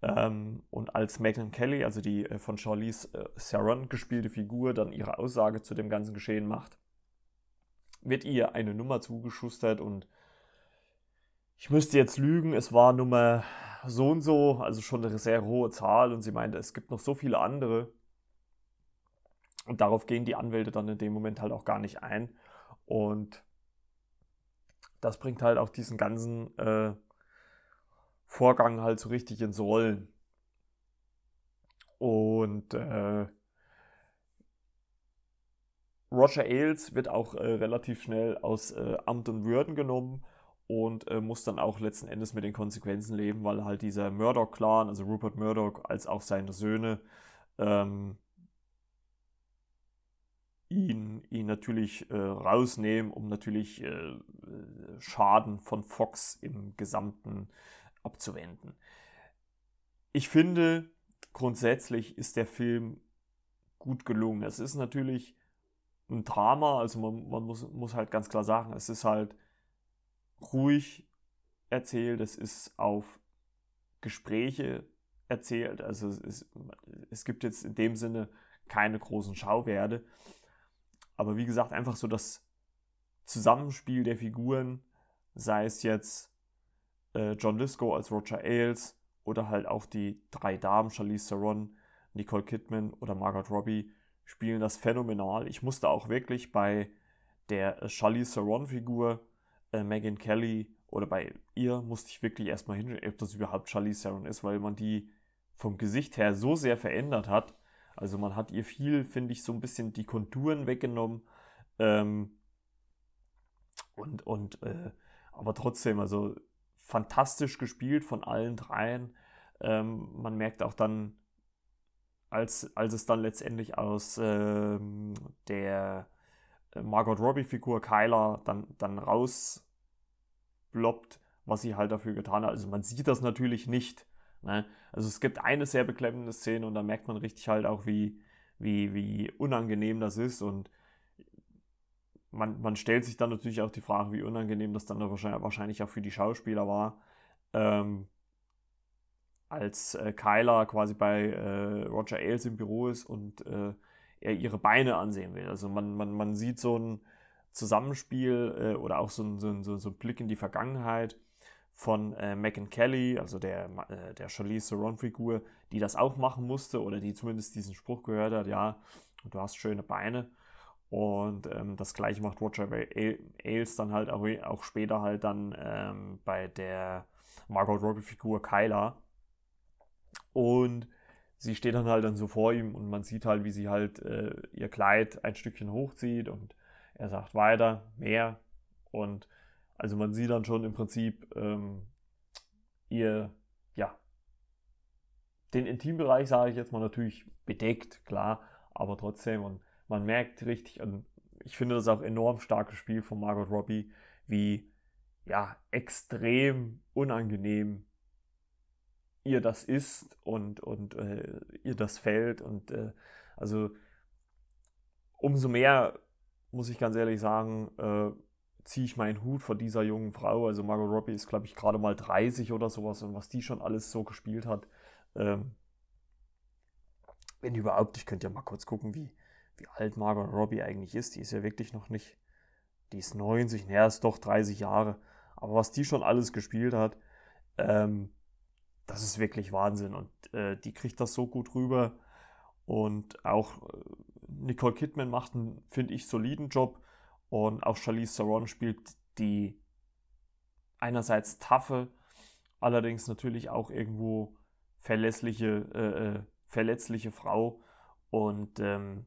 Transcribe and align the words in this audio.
Ähm, 0.03 0.65
und 0.71 0.97
als 0.97 1.21
Megan 1.21 1.53
Kelly, 1.53 1.85
also 1.85 2.01
die 2.01 2.27
äh, 2.27 2.39
von 2.39 2.59
Charlize 2.59 3.09
äh, 3.15 3.29
Theron 3.39 3.89
gespielte 3.89 4.29
Figur, 4.29 4.75
dann 4.75 4.93
ihre 4.93 5.21
Aussage 5.21 5.63
zu 5.63 5.75
dem 5.75 5.89
ganzen 5.89 6.15
Geschehen 6.15 6.49
macht, 6.49 6.79
wird 8.01 8.25
ihr 8.25 8.57
eine 8.57 8.75
Nummer 8.75 9.01
zugeschustert 9.01 9.81
und 9.81 10.09
ich 11.59 11.71
müsste 11.71 11.99
jetzt 11.99 12.19
lügen, 12.19 12.53
es 12.53 12.73
war 12.73 12.93
Nummer 12.93 13.45
so 13.87 14.11
und 14.11 14.23
so, 14.23 14.59
also 14.59 14.83
schon 14.83 15.05
eine 15.05 15.19
sehr 15.19 15.45
hohe 15.45 15.71
Zahl 15.71 16.13
und 16.13 16.23
sie 16.23 16.33
meinte, 16.33 16.59
es 16.59 16.75
gibt 16.75 16.91
noch 16.91 17.01
so 17.01 17.15
viele 17.15 17.39
andere. 17.39 17.93
Und 19.67 19.81
darauf 19.81 20.07
gehen 20.07 20.25
die 20.25 20.37
Anwälte 20.37 20.71
dann 20.71 20.89
in 20.89 20.99
dem 20.99 21.13
Moment 21.13 21.41
halt 21.41 21.53
auch 21.53 21.65
gar 21.65 21.79
nicht 21.79 22.03
ein. 22.03 22.37
Und 22.85 23.43
das 25.01 25.19
bringt 25.19 25.43
halt 25.43 25.59
auch 25.59 25.71
diesen 25.71 25.97
ganzen 25.97 26.57
äh, 26.59 26.95
Vorgang 28.27 28.81
halt 28.81 29.01
so 29.01 29.09
richtig 29.09 29.41
ins 29.41 29.59
Rollen. 29.59 30.13
Und 31.99 32.75
äh, 32.75 33.27
Roger 36.13 36.45
Ailes 36.45 36.95
wird 36.95 37.09
auch 37.09 37.35
äh, 37.35 37.55
relativ 37.55 38.03
schnell 38.03 38.39
aus 38.39 38.71
äh, 38.71 38.97
Amt 39.07 39.29
und 39.29 39.45
Würden 39.45 39.75
genommen 39.75 40.25
und 40.69 41.09
äh, 41.09 41.21
muss 41.21 41.45
dann 41.45 41.59
auch 41.59 41.81
letzten 41.81 42.09
Endes 42.09 42.33
mit 42.35 42.45
den 42.45 42.53
Konsequenzen 42.53 43.17
leben, 43.17 43.45
weil 43.45 43.65
halt 43.65 43.83
dieser 43.83 44.11
Murdoch-Clan, 44.11 44.89
also 44.89 45.05
Rupert 45.05 45.37
Murdoch 45.37 45.85
als 45.85 46.07
auch 46.07 46.23
seine 46.23 46.53
Söhne, 46.53 47.01
ähm, 47.59 48.17
ihn, 50.69 51.23
ihn 51.31 51.47
natürlich 51.47 52.11
äh, 52.11 52.17
rausnehmen, 52.17 53.13
um 53.13 53.29
natürlich 53.29 53.83
äh, 53.83 54.17
Schaden 54.99 55.61
von 55.61 55.85
Fox 55.85 56.37
im 56.41 56.77
gesamten 56.77 57.49
abzuwenden. 58.03 58.75
Ich 60.13 60.29
finde, 60.29 60.91
grundsätzlich 61.33 62.19
ist 62.19 62.37
der 62.37 62.47
Film 62.47 63.01
gut 63.79 64.05
gelungen. 64.05 64.43
Es 64.43 64.59
ist 64.59 64.75
natürlich 64.75 65.37
ein 66.09 66.25
Drama, 66.25 66.81
also 66.81 66.99
man, 66.99 67.29
man 67.29 67.45
muss, 67.45 67.69
muss 67.73 67.95
halt 67.95 68.11
ganz 68.11 68.29
klar 68.29 68.45
sagen, 68.45 68.73
es 68.73 68.89
ist 68.89 69.05
halt 69.05 69.37
ruhig 70.41 71.07
erzählt, 71.71 72.21
es 72.21 72.37
ist 72.37 72.79
auf 72.79 73.21
Gespräche 74.01 74.85
erzählt. 75.29 75.81
Also 75.81 76.09
es, 76.09 76.19
ist, 76.19 76.51
es 77.11 77.25
gibt 77.25 77.43
jetzt 77.45 77.65
in 77.65 77.75
dem 77.75 77.97
Sinne 77.97 78.29
keine 78.69 78.99
großen 78.99 79.35
Schauwerte. 79.35 80.05
Aber 81.17 81.37
wie 81.37 81.47
gesagt, 81.47 81.73
einfach 81.73 81.97
so 81.97 82.07
das 82.07 82.45
Zusammenspiel 83.25 84.05
der 84.05 84.17
Figuren, 84.17 84.83
sei 85.35 85.65
es 85.65 85.83
jetzt 85.83 86.31
äh, 87.15 87.33
John 87.33 87.59
Lisco 87.59 87.95
als 87.95 88.11
Roger 88.11 88.39
Ailes 88.43 88.97
oder 89.25 89.49
halt 89.49 89.67
auch 89.67 89.87
die 89.87 90.23
drei 90.31 90.57
Damen, 90.57 90.91
Charlize 90.91 91.29
Theron, 91.29 91.77
Nicole 92.15 92.45
Kidman 92.45 92.93
oder 92.95 93.15
Margot 93.15 93.51
Robbie, 93.51 93.91
spielen 94.25 94.61
das 94.61 94.77
phänomenal. 94.77 95.49
Ich 95.49 95.63
musste 95.63 95.89
auch 95.89 96.09
wirklich 96.09 96.53
bei 96.53 96.91
der 97.49 97.89
Charlize 97.89 98.35
Theron-Figur, 98.35 99.26
äh, 99.77 99.85
Megan 99.85 100.19
Kelly, 100.19 100.69
oder 100.89 101.07
bei 101.07 101.35
ihr 101.55 101.83
musste 101.83 102.11
ich 102.11 102.23
wirklich 102.23 102.49
erstmal 102.49 102.77
hinschauen, 102.77 103.07
ob 103.07 103.19
das 103.19 103.35
überhaupt 103.35 103.69
Charlize 103.69 104.03
Theron 104.03 104.27
ist, 104.27 104.45
weil 104.45 104.59
man 104.59 104.77
die 104.77 105.11
vom 105.55 105.79
Gesicht 105.79 106.17
her 106.17 106.35
so 106.35 106.55
sehr 106.55 106.77
verändert 106.77 107.29
hat. 107.29 107.55
Also 107.97 108.19
man 108.19 108.37
hat 108.37 108.51
ihr 108.51 108.65
viel, 108.65 109.05
finde 109.05 109.33
ich, 109.33 109.43
so 109.43 109.53
ein 109.53 109.61
bisschen 109.61 109.93
die 109.93 110.05
Konturen 110.05 110.67
weggenommen. 110.67 111.23
Ähm, 111.79 112.39
und, 113.95 114.27
und 114.27 114.63
äh, 114.63 114.91
aber 115.33 115.55
trotzdem, 115.55 116.01
also 116.01 116.35
fantastisch 116.77 117.59
gespielt 117.59 118.05
von 118.05 118.23
allen 118.23 118.57
dreien. 118.57 119.15
Ähm, 119.61 120.09
man 120.15 120.37
merkt 120.37 120.63
auch 120.63 120.75
dann, 120.75 121.17
als, 122.31 122.77
als 122.77 122.93
es 122.93 123.07
dann 123.07 123.21
letztendlich 123.21 123.79
aus 123.79 124.19
ähm, 124.23 125.15
der 125.49 126.09
äh, 126.73 126.83
Margot 126.83 127.19
Robbie-Figur 127.19 127.81
Kyla 127.81 128.43
dann, 128.45 128.67
dann 128.79 128.99
rausbloppt, 130.77 131.21
was 131.45 131.63
sie 131.63 131.75
halt 131.75 131.93
dafür 131.93 132.15
getan 132.15 132.45
hat. 132.45 132.51
Also 132.51 132.69
man 132.69 132.83
sieht 132.83 133.07
das 133.09 133.21
natürlich 133.21 133.67
nicht. 133.67 134.07
Ne? 134.43 134.67
Also 134.93 135.09
es 135.09 135.21
gibt 135.21 135.43
eine 135.43 135.67
sehr 135.67 135.85
beklemmende 135.85 136.33
Szene 136.33 136.67
und 136.67 136.75
da 136.75 136.83
merkt 136.83 137.09
man 137.09 137.17
richtig 137.17 137.49
halt 137.49 137.67
auch, 137.67 137.87
wie, 137.87 138.21
wie, 138.59 138.95
wie 138.95 139.31
unangenehm 139.39 140.01
das 140.01 140.19
ist 140.19 140.43
und 140.43 140.71
man, 142.33 142.61
man 142.61 142.77
stellt 142.77 143.05
sich 143.05 143.17
dann 143.17 143.31
natürlich 143.31 143.63
auch 143.63 143.71
die 143.71 143.81
Frage, 143.81 144.13
wie 144.13 144.23
unangenehm 144.23 144.75
das 144.75 144.85
dann 144.85 145.01
wahrscheinlich 145.01 145.83
auch 145.83 145.89
für 145.89 146.03
die 146.03 146.11
Schauspieler 146.11 146.69
war. 146.69 147.01
Ähm, 147.55 148.09
als 149.49 149.95
äh, 149.95 150.13
Kyla 150.13 150.67
quasi 150.67 150.93
bei 150.93 151.31
äh, 151.31 151.87
Roger 151.87 152.19
Ailes 152.19 152.45
im 152.45 152.57
Büro 152.57 152.89
ist 152.89 153.05
und 153.05 153.47
äh, 153.47 153.73
er 154.21 154.33
ihre 154.33 154.59
Beine 154.59 154.97
ansehen 154.97 155.35
will. 155.35 155.47
Also 155.47 155.69
man, 155.69 155.97
man, 155.97 156.13
man 156.13 156.35
sieht 156.35 156.59
so 156.59 156.79
ein 156.79 157.01
Zusammenspiel 157.57 158.55
äh, 158.59 158.75
oder 158.77 158.99
auch 158.99 159.09
so 159.09 159.23
ein, 159.23 159.41
so, 159.41 159.49
ein, 159.49 159.63
so 159.63 159.89
ein 159.89 159.95
Blick 159.95 160.21
in 160.21 160.29
die 160.29 160.37
Vergangenheit 160.37 161.17
von 161.73 162.13
äh, 162.15 162.37
Megan 162.37 162.69
Kelly, 162.69 163.19
also 163.19 163.39
der, 163.39 163.71
äh, 163.89 164.15
der 164.15 164.29
Charlize 164.29 164.69
Theron-Figur, 164.69 165.43
die 165.73 165.79
das 165.79 165.97
auch 165.97 166.17
machen 166.17 166.47
musste 166.47 166.83
oder 166.83 167.01
die 167.01 167.15
zumindest 167.15 167.55
diesen 167.55 167.75
Spruch 167.75 168.03
gehört 168.03 168.35
hat, 168.35 168.47
ja, 168.47 168.79
du 169.31 169.41
hast 169.41 169.57
schöne 169.57 169.83
Beine. 169.83 170.31
Und 170.91 171.47
ähm, 171.47 171.77
das 171.77 171.95
gleiche 171.95 172.23
macht 172.23 172.41
Roger 172.41 172.69
Ailes 173.43 173.77
dann 173.77 173.93
halt 173.93 174.11
auch, 174.11 174.27
auch 174.45 174.63
später 174.63 175.01
halt 175.01 175.25
dann 175.25 175.57
ähm, 175.59 176.21
bei 176.25 176.49
der 176.49 177.07
Margot 177.49 177.83
Robbie-Figur 177.83 178.43
Kyla. 178.43 178.97
Und 180.33 180.87
sie 181.39 181.55
steht 181.55 181.75
dann 181.75 181.87
halt 181.87 182.05
dann 182.05 182.17
so 182.17 182.29
vor 182.29 182.53
ihm 182.53 182.75
und 182.75 182.89
man 182.89 183.03
sieht 183.03 183.27
halt, 183.27 183.45
wie 183.45 183.51
sie 183.51 183.69
halt 183.69 183.99
äh, 184.01 184.35
ihr 184.53 184.69
Kleid 184.69 185.25
ein 185.25 185.35
Stückchen 185.35 185.73
hochzieht 185.73 186.29
und 186.29 186.55
er 186.99 187.09
sagt 187.09 187.35
weiter, 187.35 187.91
mehr. 187.97 188.41
Und 188.91 189.29
also 189.77 189.97
man 189.97 190.15
sieht 190.15 190.31
dann 190.31 190.45
schon 190.45 190.65
im 190.65 190.73
Prinzip 190.73 191.35
ähm, 191.37 191.87
ihr, 192.89 193.33
ja, 193.75 193.99
den 195.55 195.67
Intimbereich, 195.67 196.29
sage 196.29 196.51
ich 196.51 196.57
jetzt 196.57 196.73
mal, 196.73 196.81
natürlich 196.81 197.25
bedeckt, 197.45 198.05
klar, 198.05 198.43
aber 198.75 198.97
trotzdem. 198.97 199.43
Und 199.43 199.61
man 199.89 200.05
merkt 200.05 200.45
richtig, 200.47 200.81
und 200.81 201.07
ich 201.45 201.57
finde 201.57 201.75
das 201.75 201.89
auch 201.89 202.03
enorm 202.03 202.41
starkes 202.41 202.79
Spiel 202.79 203.03
von 203.03 203.21
Margot 203.21 203.51
Robbie, 203.51 203.93
wie 204.27 204.73
ja, 205.27 205.57
extrem 205.71 206.81
unangenehm 206.95 207.85
ihr 209.25 209.41
das 209.41 209.65
ist 209.65 210.17
und, 210.23 210.61
und 210.61 210.95
äh, 210.95 211.41
ihr 211.65 211.75
das 211.75 211.99
fällt. 211.99 212.41
Und 212.41 212.71
äh, 212.71 212.93
also 213.37 213.71
umso 215.19 215.49
mehr, 215.49 215.99
muss 216.57 216.71
ich 216.71 216.79
ganz 216.79 216.97
ehrlich 216.97 217.21
sagen, 217.21 217.71
äh, 217.79 218.11
ziehe 218.65 218.87
ich 218.87 218.97
meinen 218.97 219.23
Hut 219.23 219.43
vor 219.43 219.55
dieser 219.55 219.83
jungen 219.83 220.13
Frau. 220.13 220.47
Also 220.47 220.65
Margot 220.65 220.91
Robbie 220.91 221.13
ist, 221.13 221.29
glaube 221.29 221.47
ich, 221.47 221.55
gerade 221.55 221.79
mal 221.79 221.95
30 221.95 222.53
oder 222.53 222.69
sowas 222.69 223.03
und 223.03 223.15
was 223.15 223.29
die 223.29 223.43
schon 223.43 223.63
alles 223.63 223.93
so 223.93 224.03
gespielt 224.03 224.47
hat. 224.47 224.67
Ähm, 225.15 225.55
wenn 227.41 227.55
überhaupt, 227.55 227.97
ich 227.97 228.07
könnte 228.07 228.27
ja 228.27 228.33
mal 228.33 228.43
kurz 228.43 228.67
gucken, 228.67 228.95
wie, 228.95 229.13
wie 229.59 229.69
alt 229.69 229.97
Margot 229.97 230.33
Robbie 230.33 230.63
eigentlich 230.63 230.95
ist. 230.95 231.15
Die 231.15 231.21
ist 231.21 231.31
ja 231.31 231.43
wirklich 231.43 231.73
noch 231.73 231.91
nicht, 231.91 232.19
die 232.93 232.99
ist 232.99 233.15
90, 233.15 233.67
naja, 233.69 233.87
ist 233.87 234.03
doch 234.03 234.19
30 234.19 234.59
Jahre. 234.59 234.99
Aber 235.37 235.55
was 235.55 235.71
die 235.71 235.85
schon 235.85 236.03
alles 236.03 236.33
gespielt 236.33 236.75
hat, 236.75 236.97
ähm, 237.59 238.11
das 238.87 239.03
ist 239.03 239.19
wirklich 239.19 239.53
Wahnsinn. 239.53 239.95
Und 239.95 240.11
äh, 240.35 240.57
die 240.57 240.73
kriegt 240.73 240.99
das 241.01 241.15
so 241.15 241.27
gut 241.27 241.55
rüber. 241.55 241.99
Und 242.65 243.25
auch 243.25 243.63
äh, 243.63 244.06
Nicole 244.41 244.75
Kidman 244.75 245.11
macht 245.11 245.35
einen, 245.35 245.63
finde 245.71 245.95
ich, 245.95 246.07
soliden 246.07 246.49
Job. 246.49 246.81
Und 247.29 247.65
auch 247.65 247.77
Charlize 247.77 248.17
Theron 248.17 248.47
spielt 248.47 248.79
die 249.19 249.59
einerseits 250.79 251.39
taffe, 251.39 251.89
allerdings 252.61 253.09
natürlich 253.09 253.51
auch 253.51 253.71
irgendwo 253.71 254.37
verlässliche, 254.79 255.67
äh, 255.75 256.19
äh 256.19 256.23
verletzliche 256.49 257.11
Frau. 257.11 257.61
Und 258.11 258.61
ähm, 258.61 259.07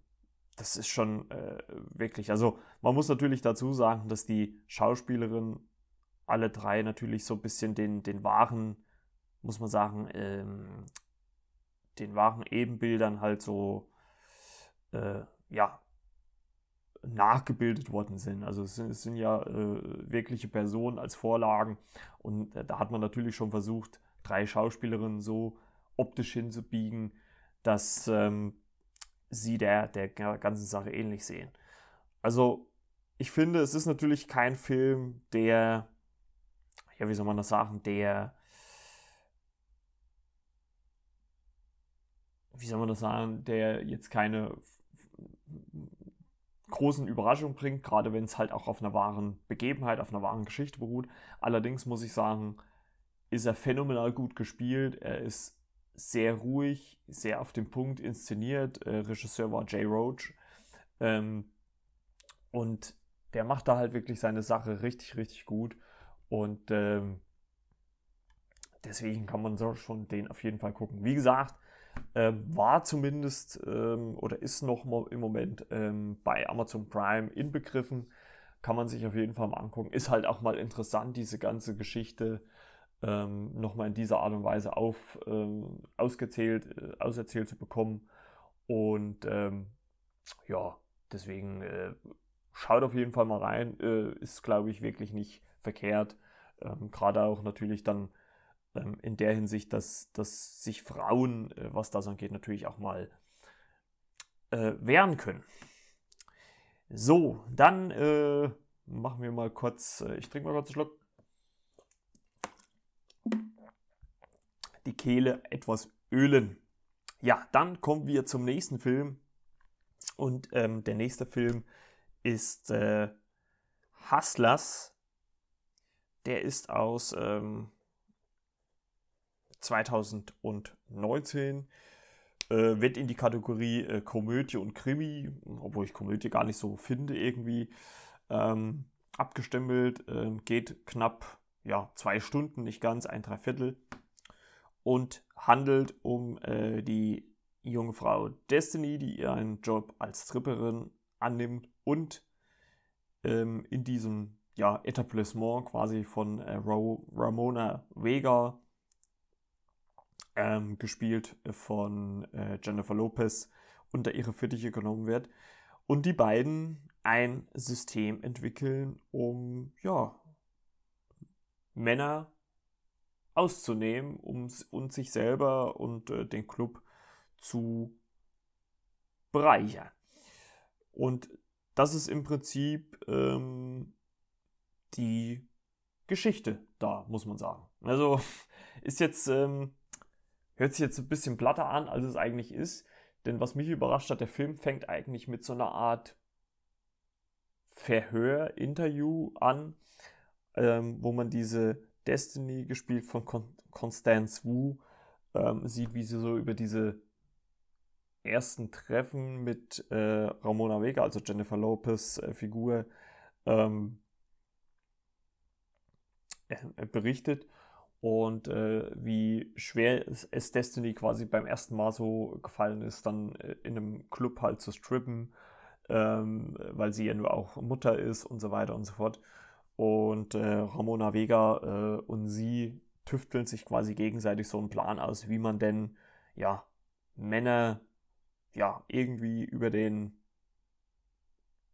das 0.55 0.75
ist 0.75 0.87
schon 0.87 1.29
äh, 1.31 1.63
wirklich, 1.91 2.31
also 2.31 2.59
man 2.81 2.93
muss 2.93 3.07
natürlich 3.07 3.41
dazu 3.41 3.71
sagen, 3.71 4.09
dass 4.09 4.25
die 4.25 4.61
Schauspielerin 4.67 5.59
alle 6.25 6.49
drei 6.49 6.81
natürlich 6.81 7.25
so 7.25 7.35
ein 7.35 7.41
bisschen 7.41 7.75
den, 7.75 8.03
den 8.03 8.23
wahren, 8.23 8.83
muss 9.41 9.59
man 9.59 9.69
sagen, 9.69 10.09
ähm, 10.13 10.85
den 11.97 12.13
wahren 12.13 12.43
Ebenbildern 12.49 13.21
halt 13.21 13.41
so, 13.41 13.88
äh, 14.91 15.21
ja, 15.49 15.79
nachgebildet 17.01 17.91
worden 17.91 18.17
sind. 18.17 18.43
Also 18.43 18.63
es 18.63 18.75
sind, 18.75 18.91
es 18.91 19.03
sind 19.03 19.15
ja 19.15 19.41
äh, 19.43 19.81
wirkliche 20.11 20.47
Personen 20.47 20.99
als 20.99 21.15
Vorlagen 21.15 21.77
und 22.19 22.55
äh, 22.55 22.65
da 22.65 22.79
hat 22.79 22.91
man 22.91 23.01
natürlich 23.01 23.35
schon 23.35 23.51
versucht, 23.51 24.01
drei 24.23 24.45
Schauspielerinnen 24.45 25.21
so 25.21 25.57
optisch 25.95 26.33
hinzubiegen, 26.33 27.13
dass 27.63 28.07
ähm, 28.07 28.53
sie 29.29 29.57
der, 29.57 29.87
der 29.87 30.09
ganzen 30.09 30.65
Sache 30.65 30.91
ähnlich 30.91 31.25
sehen. 31.25 31.49
Also 32.21 32.69
ich 33.17 33.31
finde, 33.31 33.59
es 33.59 33.73
ist 33.73 33.85
natürlich 33.85 34.27
kein 34.27 34.55
Film, 34.55 35.21
der, 35.33 35.87
ja, 36.97 37.07
wie 37.07 37.13
soll 37.13 37.25
man 37.25 37.37
das 37.37 37.49
sagen, 37.49 37.83
der, 37.83 38.33
wie 42.57 42.65
soll 42.65 42.79
man 42.79 42.89
das 42.89 42.99
sagen, 42.99 43.43
der 43.45 43.85
jetzt 43.85 44.09
keine 44.09 44.57
großen 46.69 47.07
Überraschungen 47.07 47.55
bringt, 47.55 47.83
gerade 47.83 48.13
wenn 48.13 48.23
es 48.23 48.37
halt 48.37 48.51
auch 48.51 48.67
auf 48.67 48.81
einer 48.81 48.93
wahren 48.93 49.39
Begebenheit, 49.47 49.99
auf 49.99 50.09
einer 50.09 50.21
wahren 50.21 50.45
Geschichte 50.45 50.79
beruht. 50.79 51.07
Allerdings 51.39 51.85
muss 51.85 52.03
ich 52.03 52.13
sagen, 52.13 52.57
ist 53.29 53.45
er 53.45 53.55
phänomenal 53.55 54.11
gut 54.11 54.35
gespielt. 54.35 54.95
Er 55.01 55.19
ist 55.19 55.57
sehr 55.95 56.33
ruhig, 56.33 56.99
sehr 57.07 57.41
auf 57.41 57.51
den 57.51 57.69
Punkt 57.69 57.99
inszeniert. 57.99 58.81
Äh, 58.85 58.99
Regisseur 58.99 59.51
war 59.51 59.65
Jay 59.67 59.83
Roach. 59.83 60.33
Ähm, 60.99 61.51
und 62.51 62.95
der 63.33 63.43
macht 63.43 63.67
da 63.67 63.77
halt 63.77 63.93
wirklich 63.93 64.19
seine 64.19 64.41
Sache 64.41 64.81
richtig, 64.81 65.15
richtig 65.17 65.45
gut. 65.45 65.75
Und 66.29 66.71
ähm, 66.71 67.19
deswegen 68.83 69.25
kann 69.25 69.41
man 69.41 69.57
so 69.57 69.75
schon 69.75 70.07
den 70.07 70.29
auf 70.29 70.43
jeden 70.43 70.59
Fall 70.59 70.73
gucken. 70.73 71.03
Wie 71.03 71.15
gesagt, 71.15 71.55
war 72.47 72.83
zumindest 72.83 73.59
ähm, 73.65 74.17
oder 74.17 74.41
ist 74.41 74.61
noch 74.61 74.85
im 74.85 75.19
Moment 75.19 75.65
ähm, 75.71 76.17
bei 76.23 76.47
Amazon 76.49 76.89
Prime 76.89 77.29
inbegriffen. 77.29 78.11
Kann 78.61 78.75
man 78.75 78.87
sich 78.87 79.05
auf 79.05 79.15
jeden 79.15 79.33
Fall 79.33 79.47
mal 79.47 79.57
angucken. 79.57 79.93
Ist 79.93 80.09
halt 80.09 80.25
auch 80.25 80.41
mal 80.41 80.57
interessant, 80.57 81.15
diese 81.15 81.39
ganze 81.39 81.77
Geschichte 81.77 82.41
ähm, 83.01 83.59
nochmal 83.59 83.87
in 83.87 83.93
dieser 83.93 84.19
Art 84.19 84.33
und 84.33 84.43
Weise 84.43 84.75
auf, 84.75 85.17
ähm, 85.25 85.83
ausgezählt, 85.97 86.67
äh, 86.77 86.95
auserzählt 86.99 87.47
zu 87.47 87.57
bekommen. 87.57 88.09
Und 88.67 89.25
ähm, 89.25 89.67
ja, 90.47 90.77
deswegen 91.11 91.61
äh, 91.61 91.93
schaut 92.53 92.83
auf 92.83 92.93
jeden 92.93 93.13
Fall 93.13 93.25
mal 93.25 93.39
rein. 93.39 93.79
Äh, 93.79 94.11
ist, 94.19 94.43
glaube 94.43 94.69
ich, 94.69 94.81
wirklich 94.81 95.13
nicht 95.13 95.41
verkehrt. 95.61 96.17
Ähm, 96.61 96.91
Gerade 96.91 97.23
auch 97.23 97.43
natürlich 97.43 97.83
dann 97.83 98.09
ähm, 98.75 98.97
in 99.01 99.17
der 99.17 99.33
Hinsicht, 99.33 99.73
dass, 99.73 100.11
dass 100.13 100.63
sich 100.63 100.83
Frauen, 100.83 101.51
äh, 101.51 101.73
was 101.73 101.89
das 101.89 102.07
angeht, 102.07 102.31
natürlich 102.31 102.67
auch 102.67 102.77
mal 102.77 103.09
äh, 104.51 104.73
wehren 104.79 105.17
können. 105.17 105.43
So, 106.89 107.43
dann 107.49 107.91
äh, 107.91 108.49
machen 108.85 109.21
wir 109.21 109.31
mal 109.31 109.49
kurz, 109.49 110.01
äh, 110.01 110.15
ich 110.17 110.29
trinke 110.29 110.47
mal 110.47 110.53
kurz 110.53 110.69
einen 110.69 110.73
Schluck. 110.73 110.99
Die 114.85 114.93
Kehle 114.93 115.43
etwas 115.51 115.89
ölen. 116.11 116.57
Ja, 117.21 117.47
dann 117.51 117.81
kommen 117.81 118.07
wir 118.07 118.25
zum 118.25 118.45
nächsten 118.45 118.79
Film. 118.79 119.19
Und 120.15 120.49
ähm, 120.53 120.83
der 120.83 120.95
nächste 120.95 121.25
Film 121.25 121.63
ist 122.23 122.71
äh, 122.71 123.09
Hustlers. 124.09 124.95
Der 126.25 126.41
ist 126.41 126.69
aus 126.69 127.15
ähm, 127.17 127.71
2019. 129.61 131.67
Äh, 132.49 132.81
wird 132.81 132.97
in 132.97 133.07
die 133.07 133.15
Kategorie 133.15 133.81
äh, 133.81 134.01
Komödie 134.01 134.57
und 134.57 134.73
Krimi, 134.73 135.29
obwohl 135.61 135.85
ich 135.85 135.93
Komödie 135.93 136.31
gar 136.31 136.43
nicht 136.43 136.57
so 136.57 136.77
finde, 136.77 137.15
irgendwie 137.15 137.69
ähm, 138.29 138.85
abgestempelt. 139.17 140.03
Ähm, 140.07 140.43
geht 140.45 140.85
knapp 140.87 141.37
ja, 141.63 141.91
zwei 141.95 142.19
Stunden, 142.19 142.63
nicht 142.63 142.81
ganz, 142.81 143.05
ein 143.05 143.21
Dreiviertel. 143.21 143.77
Und 144.83 145.23
handelt 145.35 145.93
um 146.01 146.39
äh, 146.39 146.81
die 146.81 147.29
junge 147.61 147.93
Frau 147.93 148.29
Destiny, 148.49 148.97
die 148.97 149.19
ihren 149.19 149.61
Job 149.61 149.93
als 149.99 150.23
Stripperin 150.23 150.89
annimmt 151.19 151.69
und 151.83 152.23
ähm, 153.23 153.65
in 153.69 153.83
diesem 153.83 154.37
ja, 154.55 154.79
Etablissement 154.83 155.65
quasi 155.65 156.03
von 156.03 156.39
äh, 156.39 156.55
Ramona 156.55 157.85
Vega, 157.93 158.59
ähm, 160.35 160.77
gespielt 160.77 161.35
von 161.51 162.31
äh, 162.33 162.59
Jennifer 162.63 162.93
Lopez, 162.93 163.49
unter 163.91 164.13
ihre 164.13 164.33
Fittiche 164.33 164.71
genommen 164.71 165.07
wird. 165.07 165.29
Und 165.87 166.05
die 166.05 166.13
beiden 166.13 166.89
ein 167.03 167.47
System 167.53 168.21
entwickeln, 168.23 168.99
um 169.11 169.73
ja, 169.81 170.19
Männer 171.73 172.31
auszunehmen 173.33 174.17
um, 174.17 174.51
und 174.69 174.93
sich 174.93 175.11
selber 175.11 175.79
und 175.79 176.09
äh, 176.09 176.25
den 176.25 176.45
Club 176.45 176.81
zu 177.37 177.97
bereichern. 179.31 179.89
Und 180.91 181.29
das 181.75 181.95
ist 181.95 182.09
im 182.09 182.23
Prinzip 182.23 182.99
ähm, 183.07 183.93
die 184.95 185.47
Geschichte 186.07 186.67
da, 186.79 187.05
muss 187.07 187.25
man 187.25 187.37
sagen. 187.37 187.63
Also 187.81 188.19
ist 188.81 188.99
jetzt, 188.99 189.27
ähm, 189.27 189.75
hört 190.59 190.73
sich 190.73 190.81
jetzt 190.81 190.99
ein 190.99 191.07
bisschen 191.07 191.37
platter 191.37 191.69
an, 191.69 191.87
als 191.87 192.05
es 192.05 192.15
eigentlich 192.15 192.53
ist. 192.53 192.85
Denn 193.25 193.39
was 193.39 193.55
mich 193.55 193.69
überrascht 193.69 194.09
hat, 194.09 194.19
der 194.19 194.27
Film 194.27 194.57
fängt 194.57 194.89
eigentlich 194.89 195.27
mit 195.27 195.43
so 195.43 195.53
einer 195.53 195.71
Art 195.71 196.15
Verhör-Interview 197.71 199.31
an, 199.39 199.75
ähm, 200.55 200.97
wo 201.01 201.11
man 201.11 201.29
diese 201.29 201.81
Destiny, 202.05 202.65
gespielt 202.65 203.05
von 203.05 203.25
Con 203.25 203.55
Constance 203.71 204.43
Wu, 204.43 204.77
ähm, 205.33 205.67
sieht, 205.67 205.93
wie 205.93 206.03
sie 206.03 206.19
so 206.19 206.37
über 206.37 206.53
diese 206.53 206.99
ersten 208.23 208.71
Treffen 208.71 209.43
mit 209.43 209.85
äh, 209.91 209.95
Ramona 209.95 210.81
Vega, 210.81 211.03
also 211.03 211.19
Jennifer 211.19 211.55
Lopez 211.55 212.17
äh, 212.17 212.33
Figur, 212.33 212.85
ähm, 213.45 213.99
äh, 216.49 216.85
berichtet 216.85 217.47
und 218.01 218.47
äh, 218.47 218.89
wie 218.95 219.51
schwer 219.55 220.07
es, 220.07 220.27
es, 220.31 220.51
Destiny 220.51 220.93
quasi 220.93 221.25
beim 221.25 221.45
ersten 221.45 221.75
Mal 221.75 221.91
so 221.91 222.39
gefallen 222.41 222.81
ist, 222.81 223.05
dann 223.05 223.35
äh, 223.35 223.55
in 223.63 223.77
einem 223.77 224.09
Club 224.09 224.41
halt 224.41 224.61
zu 224.61 224.71
strippen, 224.71 225.33
ähm, 225.89 226.57
weil 226.71 226.93
sie 226.93 227.05
ja 227.05 227.13
nur 227.13 227.33
auch 227.33 227.57
Mutter 227.57 227.97
ist 227.99 228.25
und 228.25 228.39
so 228.39 228.51
weiter 228.51 228.75
und 228.75 228.85
so 228.85 228.93
fort. 228.93 229.19
Und 229.75 230.35
äh, 230.35 230.39
Ramona 230.39 231.13
Vega 231.13 231.99
und 232.07 232.27
sie 232.27 232.81
tüfteln 233.05 233.45
sich 233.47 233.63
quasi 233.65 233.95
gegenseitig 233.95 234.47
so 234.47 234.57
einen 234.57 234.69
Plan 234.69 234.99
aus, 234.99 235.29
wie 235.29 235.39
man 235.39 235.57
denn 235.57 235.95
ja 236.35 236.63
Männer 237.15 237.79
ja, 238.53 238.83
irgendwie 238.87 239.43
über 239.45 239.69
den 239.69 240.17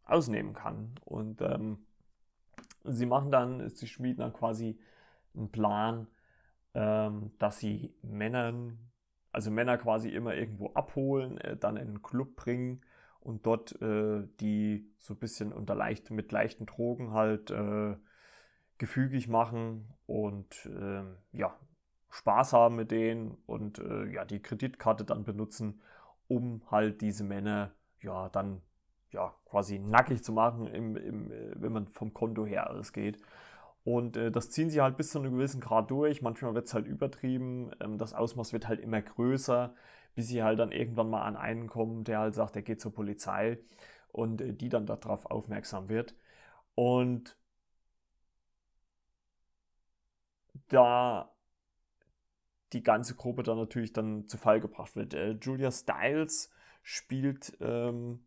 ausnehmen 0.04 0.54
kann. 0.54 0.94
Und 1.04 1.40
ähm, 1.42 1.86
sie 2.84 3.06
machen 3.06 3.30
dann, 3.30 3.68
sie 3.70 3.86
schmieden 3.86 4.20
dann 4.20 4.32
quasi 4.32 4.78
einen 5.34 5.50
Plan, 5.50 6.06
dass 7.38 7.58
sie 7.58 7.94
Männern, 8.02 8.78
also 9.32 9.50
Männer 9.50 9.78
quasi 9.78 10.10
immer 10.10 10.34
irgendwo 10.34 10.72
abholen, 10.74 11.38
äh, 11.38 11.56
dann 11.56 11.76
in 11.76 11.88
einen 11.88 12.02
Club 12.02 12.36
bringen 12.36 12.82
und 13.20 13.46
dort 13.46 13.80
äh, 13.80 14.26
die 14.40 14.92
so 14.98 15.14
ein 15.14 15.18
bisschen 15.18 15.52
unter 15.52 15.74
leicht, 15.74 16.10
mit 16.10 16.32
leichten 16.32 16.66
Drogen 16.66 17.12
halt 17.12 17.50
äh, 17.50 17.96
gefügig 18.78 19.26
machen 19.26 19.94
und 20.04 20.66
ähm, 20.66 21.16
ja, 21.32 21.56
Spaß 22.10 22.52
haben 22.52 22.76
mit 22.76 22.90
denen 22.90 23.36
und 23.46 23.78
ja, 24.10 24.24
die 24.24 24.40
Kreditkarte 24.40 25.04
dann 25.04 25.24
benutzen, 25.24 25.82
um 26.28 26.62
halt 26.70 27.02
diese 27.02 27.24
Männer 27.24 27.72
ja 28.00 28.28
dann 28.30 28.62
ja 29.10 29.34
quasi 29.46 29.78
nackig 29.78 30.22
zu 30.22 30.32
machen, 30.32 30.66
im, 30.66 30.96
im, 30.96 31.30
wenn 31.56 31.72
man 31.72 31.88
vom 31.88 32.14
Konto 32.14 32.46
her 32.46 32.70
ausgeht. 32.70 33.18
Und 33.86 34.16
äh, 34.16 34.32
das 34.32 34.50
ziehen 34.50 34.68
sie 34.68 34.80
halt 34.82 34.96
bis 34.96 35.10
zu 35.12 35.20
einem 35.20 35.32
gewissen 35.34 35.60
Grad 35.60 35.92
durch. 35.92 36.20
Manchmal 36.20 36.54
wird 36.54 36.66
es 36.66 36.74
halt 36.74 36.86
übertrieben. 36.88 37.70
Ähm, 37.80 37.98
das 37.98 38.14
Ausmaß 38.14 38.52
wird 38.52 38.66
halt 38.66 38.80
immer 38.80 39.00
größer, 39.00 39.74
bis 40.16 40.26
sie 40.26 40.42
halt 40.42 40.58
dann 40.58 40.72
irgendwann 40.72 41.08
mal 41.08 41.22
an 41.22 41.36
einen 41.36 41.68
kommen, 41.68 42.02
der 42.02 42.18
halt 42.18 42.34
sagt, 42.34 42.56
er 42.56 42.62
geht 42.62 42.80
zur 42.80 42.92
Polizei 42.92 43.58
und 44.10 44.40
äh, 44.40 44.52
die 44.52 44.70
dann 44.70 44.86
darauf 44.86 45.26
aufmerksam 45.26 45.88
wird. 45.88 46.16
Und 46.74 47.36
da 50.68 51.30
die 52.72 52.82
ganze 52.82 53.14
Gruppe 53.14 53.42
dann 53.42 53.58
natürlich 53.58 53.92
dann 53.92 54.26
zu 54.28 54.38
Fall 54.38 54.60
gebracht 54.60 54.96
wird. 54.96 55.14
Äh, 55.14 55.32
Julia 55.40 55.70
Stiles 55.70 56.50
spielt 56.82 57.56
ähm, 57.60 58.24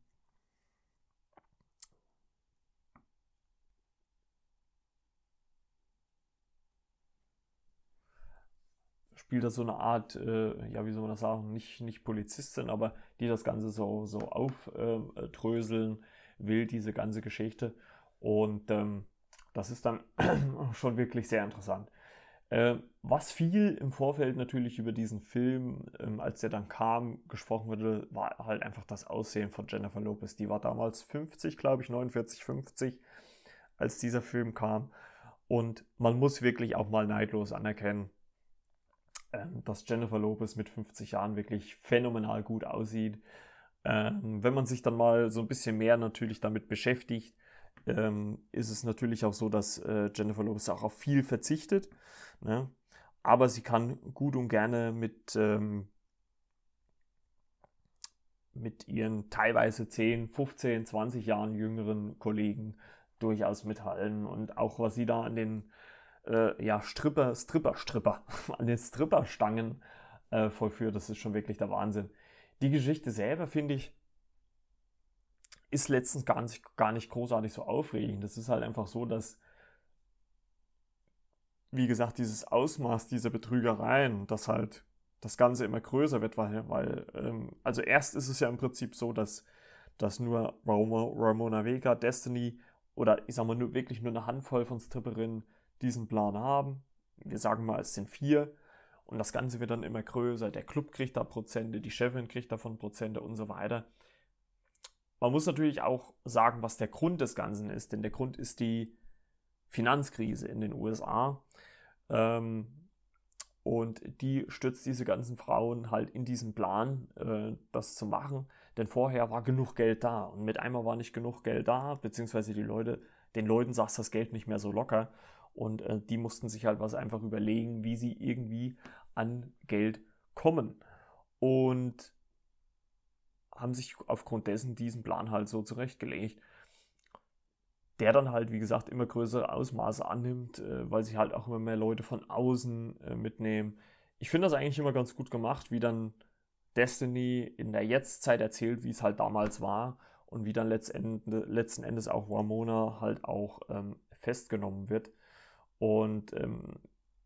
spielt 9.30 9.44
da 9.44 9.52
so 9.52 9.62
eine 9.62 9.76
Art, 9.76 10.16
äh, 10.16 10.72
ja, 10.72 10.88
wie 10.88 10.92
soll 10.92 11.04
man 11.04 11.12
das 11.12 11.20
sagen, 11.20 11.54
nicht, 11.54 11.82
nicht 11.82 12.04
Polizistin, 12.04 12.68
aber 12.72 12.96
die 13.20 13.28
das 13.28 13.44
Ganze 13.44 13.70
so, 13.70 14.08
so 14.08 14.18
aufdröseln 14.22 15.98
äh, 15.98 16.48
will, 16.48 16.66
diese 16.66 16.94
ganze 16.94 17.22
Geschichte. 17.22 17.76
Und 18.20 18.72
ähm, 18.72 19.06
das 19.54 19.70
ist 19.70 19.86
dann 19.86 20.00
schon 20.74 20.98
wirklich 20.98 21.30
sehr 21.30 21.44
interessant. 21.44 21.92
Äh, 22.50 22.78
was 23.04 23.32
viel 23.32 23.78
im 23.80 23.92
Vorfeld 23.92 24.36
natürlich 24.36 24.80
über 24.80 24.94
diesen 24.94 25.22
Film, 25.22 25.86
ähm, 26.00 26.20
als 26.20 26.42
der 26.42 26.50
dann 26.50 26.68
kam, 26.68 27.20
gesprochen 27.28 27.68
wurde, 27.68 28.08
war 28.10 28.36
halt 28.40 28.64
einfach 28.64 28.86
das 28.86 29.06
Aussehen 29.06 29.52
von 29.52 29.68
Jennifer 29.68 30.02
Lopez. 30.02 30.38
Die 30.38 30.50
war 30.50 30.60
damals 30.60 31.04
50, 31.04 31.56
glaube 31.56 31.84
ich, 31.84 31.90
49, 31.90 32.44
50, 32.44 33.00
als 33.78 34.00
dieser 34.00 34.24
Film 34.24 34.56
kam. 34.56 34.92
Und 35.48 35.86
man 36.00 36.18
muss 36.18 36.42
wirklich 36.42 36.76
auch 36.76 36.90
mal 36.90 37.06
neidlos 37.06 37.54
anerkennen, 37.54 38.10
ähm, 39.34 39.64
dass 39.64 39.88
Jennifer 39.88 40.20
Lopez 40.20 40.56
mit 40.56 40.70
50 40.70 41.12
Jahren 41.12 41.36
wirklich 41.36 41.76
phänomenal 41.76 42.44
gut 42.44 42.64
aussieht. 42.64 43.22
Ähm, 43.84 44.44
wenn 44.44 44.54
man 44.54 44.66
sich 44.66 44.82
dann 44.82 44.96
mal 44.96 45.30
so 45.30 45.42
ein 45.42 45.48
bisschen 45.48 45.78
mehr 45.78 45.98
natürlich 45.98 46.40
damit 46.40 46.68
beschäftigt, 46.68 47.36
ähm, 47.86 48.40
ist 48.52 48.70
es 48.70 48.84
natürlich 48.84 49.26
auch 49.26 49.34
so, 49.34 49.50
dass 49.50 49.78
äh, 49.80 50.10
Jennifer 50.14 50.44
Lopez 50.44 50.70
auch 50.70 50.84
auf 50.84 50.98
viel 50.98 51.24
verzichtet. 51.24 51.90
Ne? 52.42 52.70
Aber 53.24 53.50
sie 53.50 53.62
kann 53.62 54.00
gut 54.14 54.36
und 54.36 54.48
gerne 54.48 54.92
mit, 54.92 55.38
mit 58.54 58.88
ihren 58.88 59.30
teilweise 59.30 59.88
10, 59.88 60.30
15, 60.30 60.86
20 60.86 61.26
Jahren 61.26 61.54
jüngeren 61.54 62.18
Kollegen 62.18 62.78
durchaus 63.20 63.66
mithalten. 63.66 64.26
Und 64.26 64.58
auch 64.58 64.80
was 64.80 64.96
sie 64.96 65.06
da 65.06 65.22
an 65.24 65.36
den 65.36 65.72
äh, 66.30 66.64
ja, 66.64 66.82
Stripper, 66.82 67.36
Stripper, 67.36 67.76
Stripper, 67.76 68.24
an 68.58 68.68
den 68.68 68.78
Stripperstangen 68.78 69.82
äh, 70.32 70.50
vollführt, 70.50 70.96
das 70.96 71.10
ist 71.10 71.18
schon 71.18 71.34
wirklich 71.34 71.58
der 71.58 71.70
Wahnsinn. 71.70 72.10
Die 72.62 72.70
Geschichte 72.70 73.12
selber, 73.12 73.48
finde 73.48 73.76
ich, 73.76 73.94
ist 75.72 75.90
letztens 75.90 76.26
gar 76.26 76.42
nicht, 76.42 76.64
gar 76.78 76.92
nicht 76.92 77.10
großartig 77.10 77.54
so 77.54 77.64
aufregend. 77.64 78.24
Das 78.24 78.38
ist 78.38 78.50
halt 78.50 78.64
einfach 78.64 78.88
so, 78.88 79.06
dass 79.06 79.38
wie 81.72 81.88
gesagt, 81.88 82.18
dieses 82.18 82.46
Ausmaß 82.46 83.08
dieser 83.08 83.30
Betrügereien, 83.30 84.26
dass 84.28 84.48
halt 84.48 84.84
das 85.22 85.38
Ganze 85.38 85.66
immer 85.66 85.82
größer 85.82 86.22
wird, 86.22 86.38
weil, 86.38 86.68
weil 86.70 87.06
ähm, 87.14 87.52
also 87.64 87.82
erst 87.82 88.16
ist 88.16 88.30
es 88.30 88.40
ja 88.40 88.50
im 88.50 88.58
Prinzip 88.58 88.96
so, 88.96 89.14
dass, 89.14 89.46
dass 89.98 90.20
nur 90.20 90.56
Ramona 90.66 91.66
Vega, 91.66 91.94
Destiny 91.96 92.58
oder 92.96 93.28
ich 93.28 93.36
sag 93.36 93.46
mal 93.46 93.56
nur 93.56 93.74
wirklich 93.74 94.02
nur 94.02 94.12
eine 94.12 94.26
Handvoll 94.26 94.66
von 94.66 94.80
Stripperinnen 94.80 95.44
diesen 95.82 96.08
Plan 96.08 96.38
haben. 96.38 96.84
Wir 97.18 97.38
sagen 97.38 97.66
mal, 97.66 97.80
es 97.80 97.94
sind 97.94 98.10
vier 98.10 98.54
und 99.06 99.18
das 99.18 99.34
Ganze 99.34 99.60
wird 99.60 99.72
dann 99.72 99.84
immer 99.84 100.04
größer. 100.04 100.52
Der 100.52 100.64
Club 100.64 100.92
kriegt 100.92 101.18
da 101.18 101.24
Prozente, 101.24 101.82
die 101.82 101.92
Chefin 101.92 102.28
kriegt 102.28 102.52
davon 102.52 102.78
Prozente 102.78 103.22
und 103.22 103.36
so 103.36 103.50
weiter. 103.50 103.88
Man 105.20 105.32
muss 105.32 105.46
natürlich 105.46 105.82
auch 105.82 106.14
sagen, 106.26 106.62
was 106.62 106.78
der 106.78 106.88
Grund 106.88 107.20
des 107.22 107.36
Ganzen 107.36 107.70
ist, 107.70 107.92
denn 107.92 108.02
der 108.02 108.12
Grund 108.12 108.38
ist 108.38 108.60
die 108.60 108.96
Finanzkrise 109.68 110.48
in 110.48 110.62
den 110.62 110.74
USA. 110.74 111.44
Ähm, 112.10 112.68
Und 113.64 114.02
die 114.22 114.46
stützt 114.48 114.86
diese 114.86 115.06
ganzen 115.06 115.38
Frauen 115.38 115.92
halt 115.92 116.10
in 116.12 116.26
diesen 116.26 116.54
Plan, 116.56 117.08
äh, 117.16 117.56
das 117.72 117.96
zu 117.96 118.06
machen. 118.06 118.48
Denn 118.78 118.88
vorher 118.88 119.30
war 119.30 119.44
genug 119.44 119.76
Geld 119.76 120.04
da. 120.04 120.24
Und 120.24 120.44
mit 120.46 120.60
einmal 120.60 120.86
war 120.86 120.96
nicht 120.96 121.14
genug 121.14 121.44
Geld 121.44 121.68
da, 121.68 121.96
beziehungsweise 121.96 122.54
die 122.54 122.64
Leute, 122.64 123.02
den 123.36 123.46
Leuten 123.46 123.74
saß 123.74 123.96
das 123.96 124.12
Geld 124.12 124.34
nicht 124.34 124.48
mehr 124.48 124.60
so 124.60 124.72
locker. 124.72 125.12
Und 125.60 125.82
äh, 125.82 126.00
die 126.00 126.18
mussten 126.18 126.50
sich 126.50 126.66
halt 126.66 126.80
was 126.80 126.94
einfach 126.94 127.22
überlegen, 127.22 127.84
wie 127.84 127.98
sie 127.98 128.14
irgendwie 128.14 128.78
an 129.16 129.54
Geld 129.68 130.02
kommen. 130.34 130.80
Und 131.40 132.14
haben 133.56 133.74
sich 133.74 133.96
aufgrund 134.08 134.48
dessen 134.48 134.76
diesen 134.76 135.04
Plan 135.04 135.32
halt 135.32 135.50
so 135.50 135.62
zurechtgelegt 135.62 136.42
der 138.00 138.14
dann 138.14 138.32
halt, 138.32 138.52
wie 138.52 138.60
gesagt, 138.60 138.90
immer 138.90 139.06
größere 139.06 139.52
Ausmaße 139.52 140.06
annimmt, 140.06 140.60
äh, 140.60 140.90
weil 140.90 141.04
sich 141.04 141.18
halt 141.18 141.34
auch 141.34 141.48
immer 141.48 141.60
mehr 141.60 141.76
Leute 141.76 142.04
von 142.04 142.30
außen 142.30 143.00
äh, 143.02 143.16
mitnehmen. 143.16 143.78
Ich 144.20 144.30
finde 144.30 144.46
das 144.46 144.54
eigentlich 144.54 144.80
immer 144.80 144.94
ganz 144.94 145.16
gut 145.16 145.30
gemacht, 145.32 145.72
wie 145.72 145.80
dann 145.80 146.14
Destiny 146.76 147.42
in 147.58 147.72
der 147.74 147.86
Jetztzeit 147.86 148.42
erzählt, 148.42 148.84
wie 148.84 148.90
es 148.90 149.04
halt 149.04 149.20
damals 149.20 149.60
war 149.60 149.98
und 150.28 150.46
wie 150.46 150.54
dann 150.54 150.70
letzten 150.70 151.84
Endes 151.84 152.08
auch 152.08 152.30
Ramona 152.30 153.00
halt 153.02 153.24
auch 153.24 153.62
ähm, 153.70 153.96
festgenommen 154.20 154.90
wird. 154.90 155.12
Und 155.80 156.34
ähm, 156.34 156.76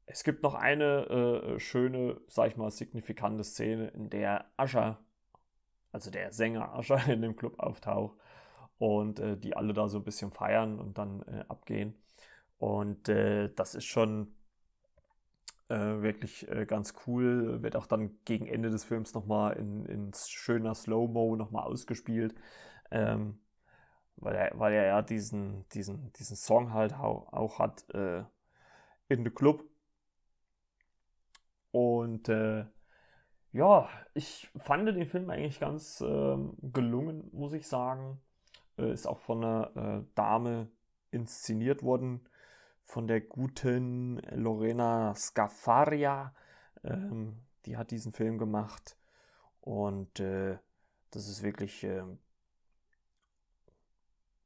es 0.06 0.24
gibt 0.24 0.44
noch 0.44 0.54
eine 0.54 1.56
äh, 1.56 1.60
schöne, 1.60 2.22
sag 2.28 2.48
ich 2.48 2.58
mal, 2.58 2.72
signifikante 2.72 3.44
Szene, 3.44 3.88
in 3.90 4.10
der 4.10 4.46
Ascher, 4.58 5.00
also 5.92 6.12
der 6.12 6.32
Sänger 6.32 6.74
Ascher 6.76 7.08
in 7.12 7.22
dem 7.22 7.36
Club 7.36 7.60
auftaucht 7.60 8.18
und 8.78 9.20
äh, 9.20 9.38
die 9.38 9.56
alle 9.56 9.74
da 9.74 9.88
so 9.88 9.98
ein 10.00 10.04
bisschen 10.04 10.32
feiern 10.32 10.80
und 10.80 10.98
dann 10.98 11.24
äh, 11.24 11.46
abgehen. 11.48 11.96
Und 12.58 13.10
äh, 13.10 13.50
das 13.56 13.76
ist 13.76 13.86
schon 13.86 14.36
äh, 15.70 15.76
wirklich 16.02 16.48
äh, 16.50 16.66
ganz 16.66 16.94
cool. 17.08 17.62
Wird 17.64 17.76
auch 17.76 17.88
dann 17.88 18.20
gegen 18.26 18.48
Ende 18.48 18.70
des 18.70 18.84
Films 18.84 19.14
nochmal 19.14 19.58
in, 19.58 19.86
in 19.86 20.12
schöner 20.14 20.76
Slow-Mo 20.76 21.36
nochmal 21.36 21.64
ausgespielt. 21.64 22.36
Ähm, 22.92 23.40
weil, 24.18 24.36
er, 24.36 24.60
weil 24.60 24.74
er 24.74 24.86
ja 24.86 25.02
diesen, 25.02 25.68
diesen, 25.70 26.14
diesen 26.14 26.36
Song 26.36 26.74
halt 26.74 26.94
auch, 26.94 27.34
auch 27.34 27.60
hat 27.60 27.90
äh, 27.94 28.24
in 29.10 29.24
The 29.24 29.30
Club. 29.30 29.64
Und 31.72 32.30
ja, 33.54 33.88
ich 34.16 34.50
fand 34.58 34.88
den 34.88 35.06
Film 35.06 35.30
eigentlich 35.30 35.60
ganz 35.60 36.02
ähm, 36.02 36.58
gelungen, 36.62 37.30
muss 37.32 37.54
ich 37.54 37.68
sagen. 37.68 38.20
Äh, 38.80 38.92
ist 38.92 39.06
auch 39.08 39.20
von 39.20 39.44
einer 39.44 39.72
äh, 39.76 40.06
Dame 40.16 40.72
inszeniert 41.12 41.84
worden, 41.84 42.28
von 42.84 43.08
der 43.08 43.22
guten 43.22 44.18
Lorena 44.32 45.14
Scafaria. 45.14 46.34
Ähm, 46.84 47.38
die 47.68 47.78
hat 47.78 47.92
diesen 47.92 48.12
Film 48.12 48.40
gemacht 48.40 48.98
und 49.62 50.20
äh, 50.20 50.58
das 51.12 51.30
ist 51.30 51.44
wirklich 51.44 51.84
äh, 51.84 52.04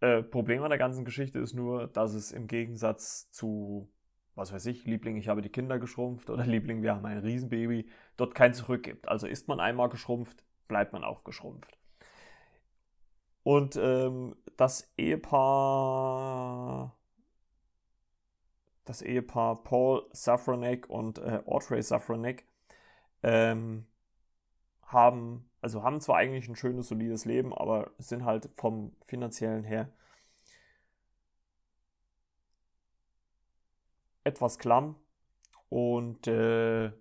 Äh, 0.00 0.22
Problem 0.22 0.62
an 0.62 0.70
der 0.70 0.78
ganzen 0.78 1.04
Geschichte 1.04 1.38
ist 1.38 1.54
nur, 1.54 1.88
dass 1.88 2.14
es 2.14 2.32
im 2.32 2.46
Gegensatz 2.46 3.30
zu 3.30 3.90
was 4.38 4.52
weiß 4.52 4.66
ich, 4.66 4.86
Liebling, 4.86 5.16
ich 5.16 5.28
habe 5.28 5.42
die 5.42 5.50
Kinder 5.50 5.78
geschrumpft 5.80 6.30
oder 6.30 6.46
Liebling, 6.46 6.82
wir 6.82 6.94
haben 6.94 7.04
ein 7.04 7.18
Riesenbaby, 7.18 7.88
dort 8.16 8.34
kein 8.34 8.54
Zurück 8.54 8.84
gibt. 8.84 9.08
Also 9.08 9.26
ist 9.26 9.48
man 9.48 9.60
einmal 9.60 9.88
geschrumpft, 9.88 10.44
bleibt 10.68 10.92
man 10.92 11.04
auch 11.04 11.24
geschrumpft. 11.24 11.76
Und 13.42 13.76
ähm, 13.76 14.36
das 14.56 14.92
Ehepaar, 14.96 16.96
das 18.84 19.02
Ehepaar 19.02 19.62
Paul 19.64 20.06
Safranek 20.12 20.88
und 20.88 21.18
äh, 21.18 21.42
Audrey 21.44 21.82
Safranek 21.82 22.46
ähm, 23.22 23.86
haben, 24.82 25.47
also 25.60 25.82
haben 25.82 26.00
zwar 26.00 26.16
eigentlich 26.16 26.48
ein 26.48 26.56
schönes, 26.56 26.88
solides 26.88 27.24
Leben, 27.24 27.52
aber 27.52 27.90
sind 27.98 28.24
halt 28.24 28.50
vom 28.56 28.92
finanziellen 29.06 29.64
her 29.64 29.90
etwas 34.24 34.58
klamm 34.58 34.96
und 35.68 36.26
äh, 36.26 36.92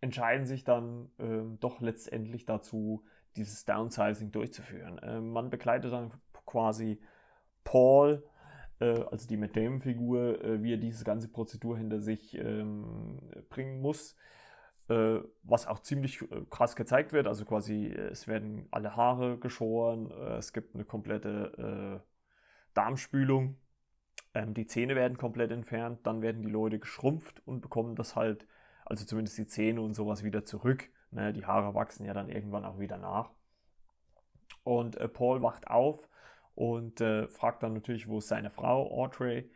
entscheiden 0.00 0.46
sich 0.46 0.64
dann 0.64 1.10
äh, 1.18 1.42
doch 1.60 1.80
letztendlich 1.80 2.44
dazu, 2.44 3.04
dieses 3.36 3.64
Downsizing 3.64 4.32
durchzuführen. 4.32 4.98
Äh, 4.98 5.20
man 5.20 5.50
begleitet 5.50 5.92
dann 5.92 6.12
quasi 6.46 7.00
Paul, 7.64 8.24
äh, 8.80 9.00
also 9.10 9.26
die 9.26 9.36
Matt 9.36 9.56
Damon-Figur, 9.56 10.44
äh, 10.44 10.62
wie 10.62 10.74
er 10.74 10.78
diese 10.78 11.04
ganze 11.04 11.28
Prozedur 11.28 11.78
hinter 11.78 12.00
sich 12.00 12.34
ähm, 12.34 13.18
bringen 13.48 13.80
muss. 13.80 14.16
Äh, 14.88 15.20
was 15.42 15.66
auch 15.66 15.80
ziemlich 15.80 16.20
äh, 16.20 16.42
krass 16.50 16.76
gezeigt 16.76 17.14
wird. 17.14 17.26
Also 17.26 17.46
quasi, 17.46 17.86
äh, 17.86 18.08
es 18.08 18.28
werden 18.28 18.68
alle 18.70 18.96
Haare 18.96 19.38
geschoren, 19.38 20.10
es 20.10 20.52
gibt 20.52 20.74
eine 20.74 20.84
komplette 20.84 22.02
Darmspülung. 22.74 23.56
Ähm, 24.34 24.52
die 24.52 24.66
Zähne 24.66 24.94
werden 24.94 25.16
komplett 25.16 25.52
entfernt, 25.52 26.00
dann 26.06 26.20
werden 26.20 26.42
die 26.42 26.50
Leute 26.50 26.78
geschrumpft 26.78 27.40
und 27.46 27.60
bekommen 27.62 27.96
das 27.96 28.14
halt, 28.16 28.46
also 28.84 29.06
zumindest 29.06 29.38
die 29.38 29.46
Zähne 29.46 29.80
und 29.80 29.94
sowas 29.94 30.22
wieder 30.22 30.44
zurück. 30.44 30.90
Ne, 31.10 31.32
die 31.32 31.46
Haare 31.46 31.74
wachsen 31.74 32.04
ja 32.04 32.12
dann 32.12 32.28
irgendwann 32.28 32.64
auch 32.64 32.78
wieder 32.78 32.98
nach. 32.98 33.30
Und 34.64 34.98
Paul 35.14 35.42
wacht 35.42 35.68
auf 35.68 36.08
und 36.54 36.98
fragt 36.98 37.62
dann 37.62 37.74
natürlich, 37.74 38.08
wo 38.08 38.18
ist 38.18 38.28
seine 38.28 38.50
Frau, 38.50 38.90
Audrey. 38.90 39.50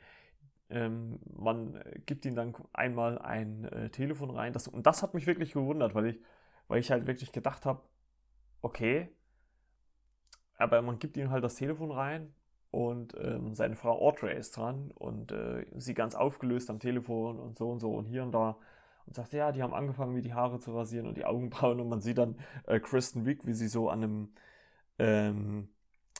Ähm, 0.70 1.18
man 1.36 1.82
gibt 2.06 2.24
ihm 2.26 2.34
dann 2.34 2.54
einmal 2.72 3.18
ein 3.18 3.64
äh, 3.64 3.90
Telefon 3.90 4.30
rein. 4.30 4.52
Das, 4.52 4.68
und 4.68 4.86
das 4.86 5.02
hat 5.02 5.14
mich 5.14 5.26
wirklich 5.26 5.52
gewundert, 5.52 5.94
weil 5.94 6.06
ich, 6.06 6.20
weil 6.68 6.80
ich 6.80 6.90
halt 6.90 7.06
wirklich 7.06 7.32
gedacht 7.32 7.66
habe, 7.66 7.82
okay, 8.62 9.08
aber 10.56 10.82
man 10.82 10.98
gibt 10.98 11.16
ihm 11.16 11.30
halt 11.30 11.44
das 11.44 11.54
Telefon 11.54 11.92
rein 11.92 12.34
und 12.70 13.14
ähm, 13.18 13.54
seine 13.54 13.76
Frau 13.76 14.00
Audrey 14.00 14.36
ist 14.36 14.56
dran 14.56 14.90
und 14.94 15.32
äh, 15.32 15.64
sie 15.76 15.94
ganz 15.94 16.14
aufgelöst 16.14 16.68
am 16.70 16.80
Telefon 16.80 17.38
und 17.38 17.56
so 17.56 17.70
und 17.70 17.80
so 17.80 17.94
und 17.94 18.06
hier 18.06 18.22
und 18.22 18.32
da 18.32 18.58
und 19.06 19.14
sagt, 19.14 19.32
ja, 19.32 19.52
die 19.52 19.62
haben 19.62 19.72
angefangen, 19.74 20.12
mir 20.12 20.22
die 20.22 20.34
Haare 20.34 20.58
zu 20.58 20.74
rasieren 20.74 21.06
und 21.06 21.16
die 21.16 21.24
Augenbrauen 21.24 21.80
und 21.80 21.88
man 21.88 22.00
sieht 22.00 22.18
dann 22.18 22.36
äh, 22.66 22.80
Kristen 22.80 23.24
Wiig, 23.24 23.46
wie 23.46 23.54
sie 23.54 23.68
so 23.68 23.88
an 23.88 24.02
einem 24.04 24.28
ähm, 24.98 25.68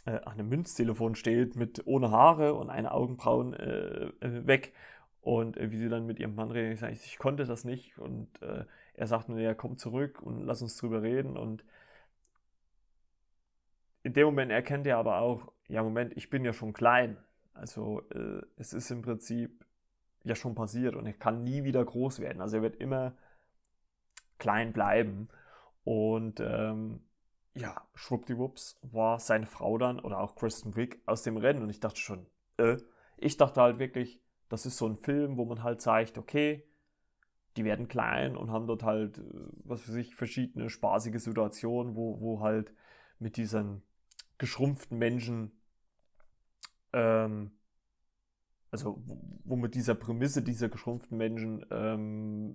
äh, 0.09 0.21
an 0.25 0.33
einem 0.35 0.49
Münztelefon 0.49 1.15
steht 1.15 1.55
mit 1.57 1.87
ohne 1.87 2.11
Haare 2.11 2.55
und 2.55 2.71
eine 2.71 2.93
Augenbrauen 2.93 3.53
äh, 3.53 4.07
äh 4.21 4.47
weg. 4.47 4.73
Und 5.21 5.57
äh, 5.59 5.71
wie 5.71 5.77
sie 5.77 5.89
dann 5.89 6.07
mit 6.07 6.19
ihrem 6.19 6.35
Mann 6.35 6.51
redet, 6.51 6.75
ich 6.75 6.81
sage, 6.81 6.93
ich 6.95 7.19
konnte 7.19 7.45
das 7.45 7.65
nicht. 7.65 7.99
Und 7.99 8.41
äh, 8.43 8.65
er 8.95 9.07
sagt 9.07 9.29
mir, 9.29 9.43
ja, 9.43 9.55
komm 9.55 9.77
zurück 9.77 10.23
und 10.23 10.45
lass 10.45 10.63
uns 10.63 10.77
drüber 10.77 11.03
reden. 11.03 11.37
Und 11.37 11.65
in 14.03 14.15
dem 14.15 14.27
Moment 14.27 14.51
erkennt 14.51 14.87
er 14.87 14.97
aber 14.97 15.19
auch, 15.19 15.53
ja, 15.69 15.83
Moment, 15.83 16.17
ich 16.17 16.31
bin 16.31 16.45
ja 16.45 16.53
schon 16.53 16.73
klein. 16.73 17.19
Also 17.53 18.03
äh, 18.11 18.41
es 18.57 18.73
ist 18.73 18.91
im 18.91 19.03
Prinzip 19.03 19.67
ja 20.25 20.35
schon 20.35 20.55
passiert 20.55 20.95
und 20.95 21.07
er 21.07 21.13
kann 21.13 21.45
nie 21.45 21.65
wieder 21.65 21.85
groß 21.85 22.21
werden. 22.21 22.41
Also 22.41 22.57
er 22.57 22.63
wird 22.63 22.77
immer 22.77 23.15
klein 24.39 24.73
bleiben. 24.73 25.29
Und 25.85 26.41
ähm, 26.41 27.01
ja, 27.59 27.89
schwuppdiwupps 27.95 28.79
war 28.83 29.19
seine 29.19 29.47
Frau 29.47 29.79
dann 29.79 29.99
oder 29.99 30.21
auch 30.21 30.37
Kristen 30.37 30.77
Wiig 30.77 31.01
aus 31.07 31.23
dem 31.23 31.37
Rennen 31.37 31.63
und 31.63 31.71
ich 31.71 31.81
dachte 31.81 32.01
schon, 32.01 32.27
äh, 32.57 32.77
ich 33.17 33.37
dachte 33.37 33.61
halt 33.61 33.79
wirklich, 33.79 34.23
das 34.49 34.65
ist 34.65 34.79
so 34.79 34.87
ein 34.87 34.97
Film, 34.97 35.37
wo 35.37 35.45
man 35.45 35.63
halt 35.63 35.81
zeigt, 35.81 36.19
okay, 36.19 36.65
die 37.57 37.65
werden 37.65 37.89
klein 37.89 38.37
und 38.37 38.53
haben 38.53 38.67
dort 38.67 38.85
halt, 38.85 39.19
äh, 39.19 39.23
was 39.65 39.83
für 39.83 39.93
sich, 39.93 40.15
verschiedene 40.15 40.71
spaßige 40.71 41.21
Situationen, 41.21 41.97
wo, 41.97 42.21
wo 42.21 42.41
halt 42.41 42.73
mit 43.19 43.37
diesen 43.37 43.83
geschrumpften 44.39 44.97
Menschen, 44.97 45.51
ähm, 46.93 47.51
also 48.71 49.03
wo 49.45 49.57
mit 49.57 49.75
dieser 49.75 49.97
Prämisse 49.97 50.43
dieser 50.43 50.69
geschrumpften 50.69 51.19
Menschen 51.19 51.67
ähm, 51.71 52.55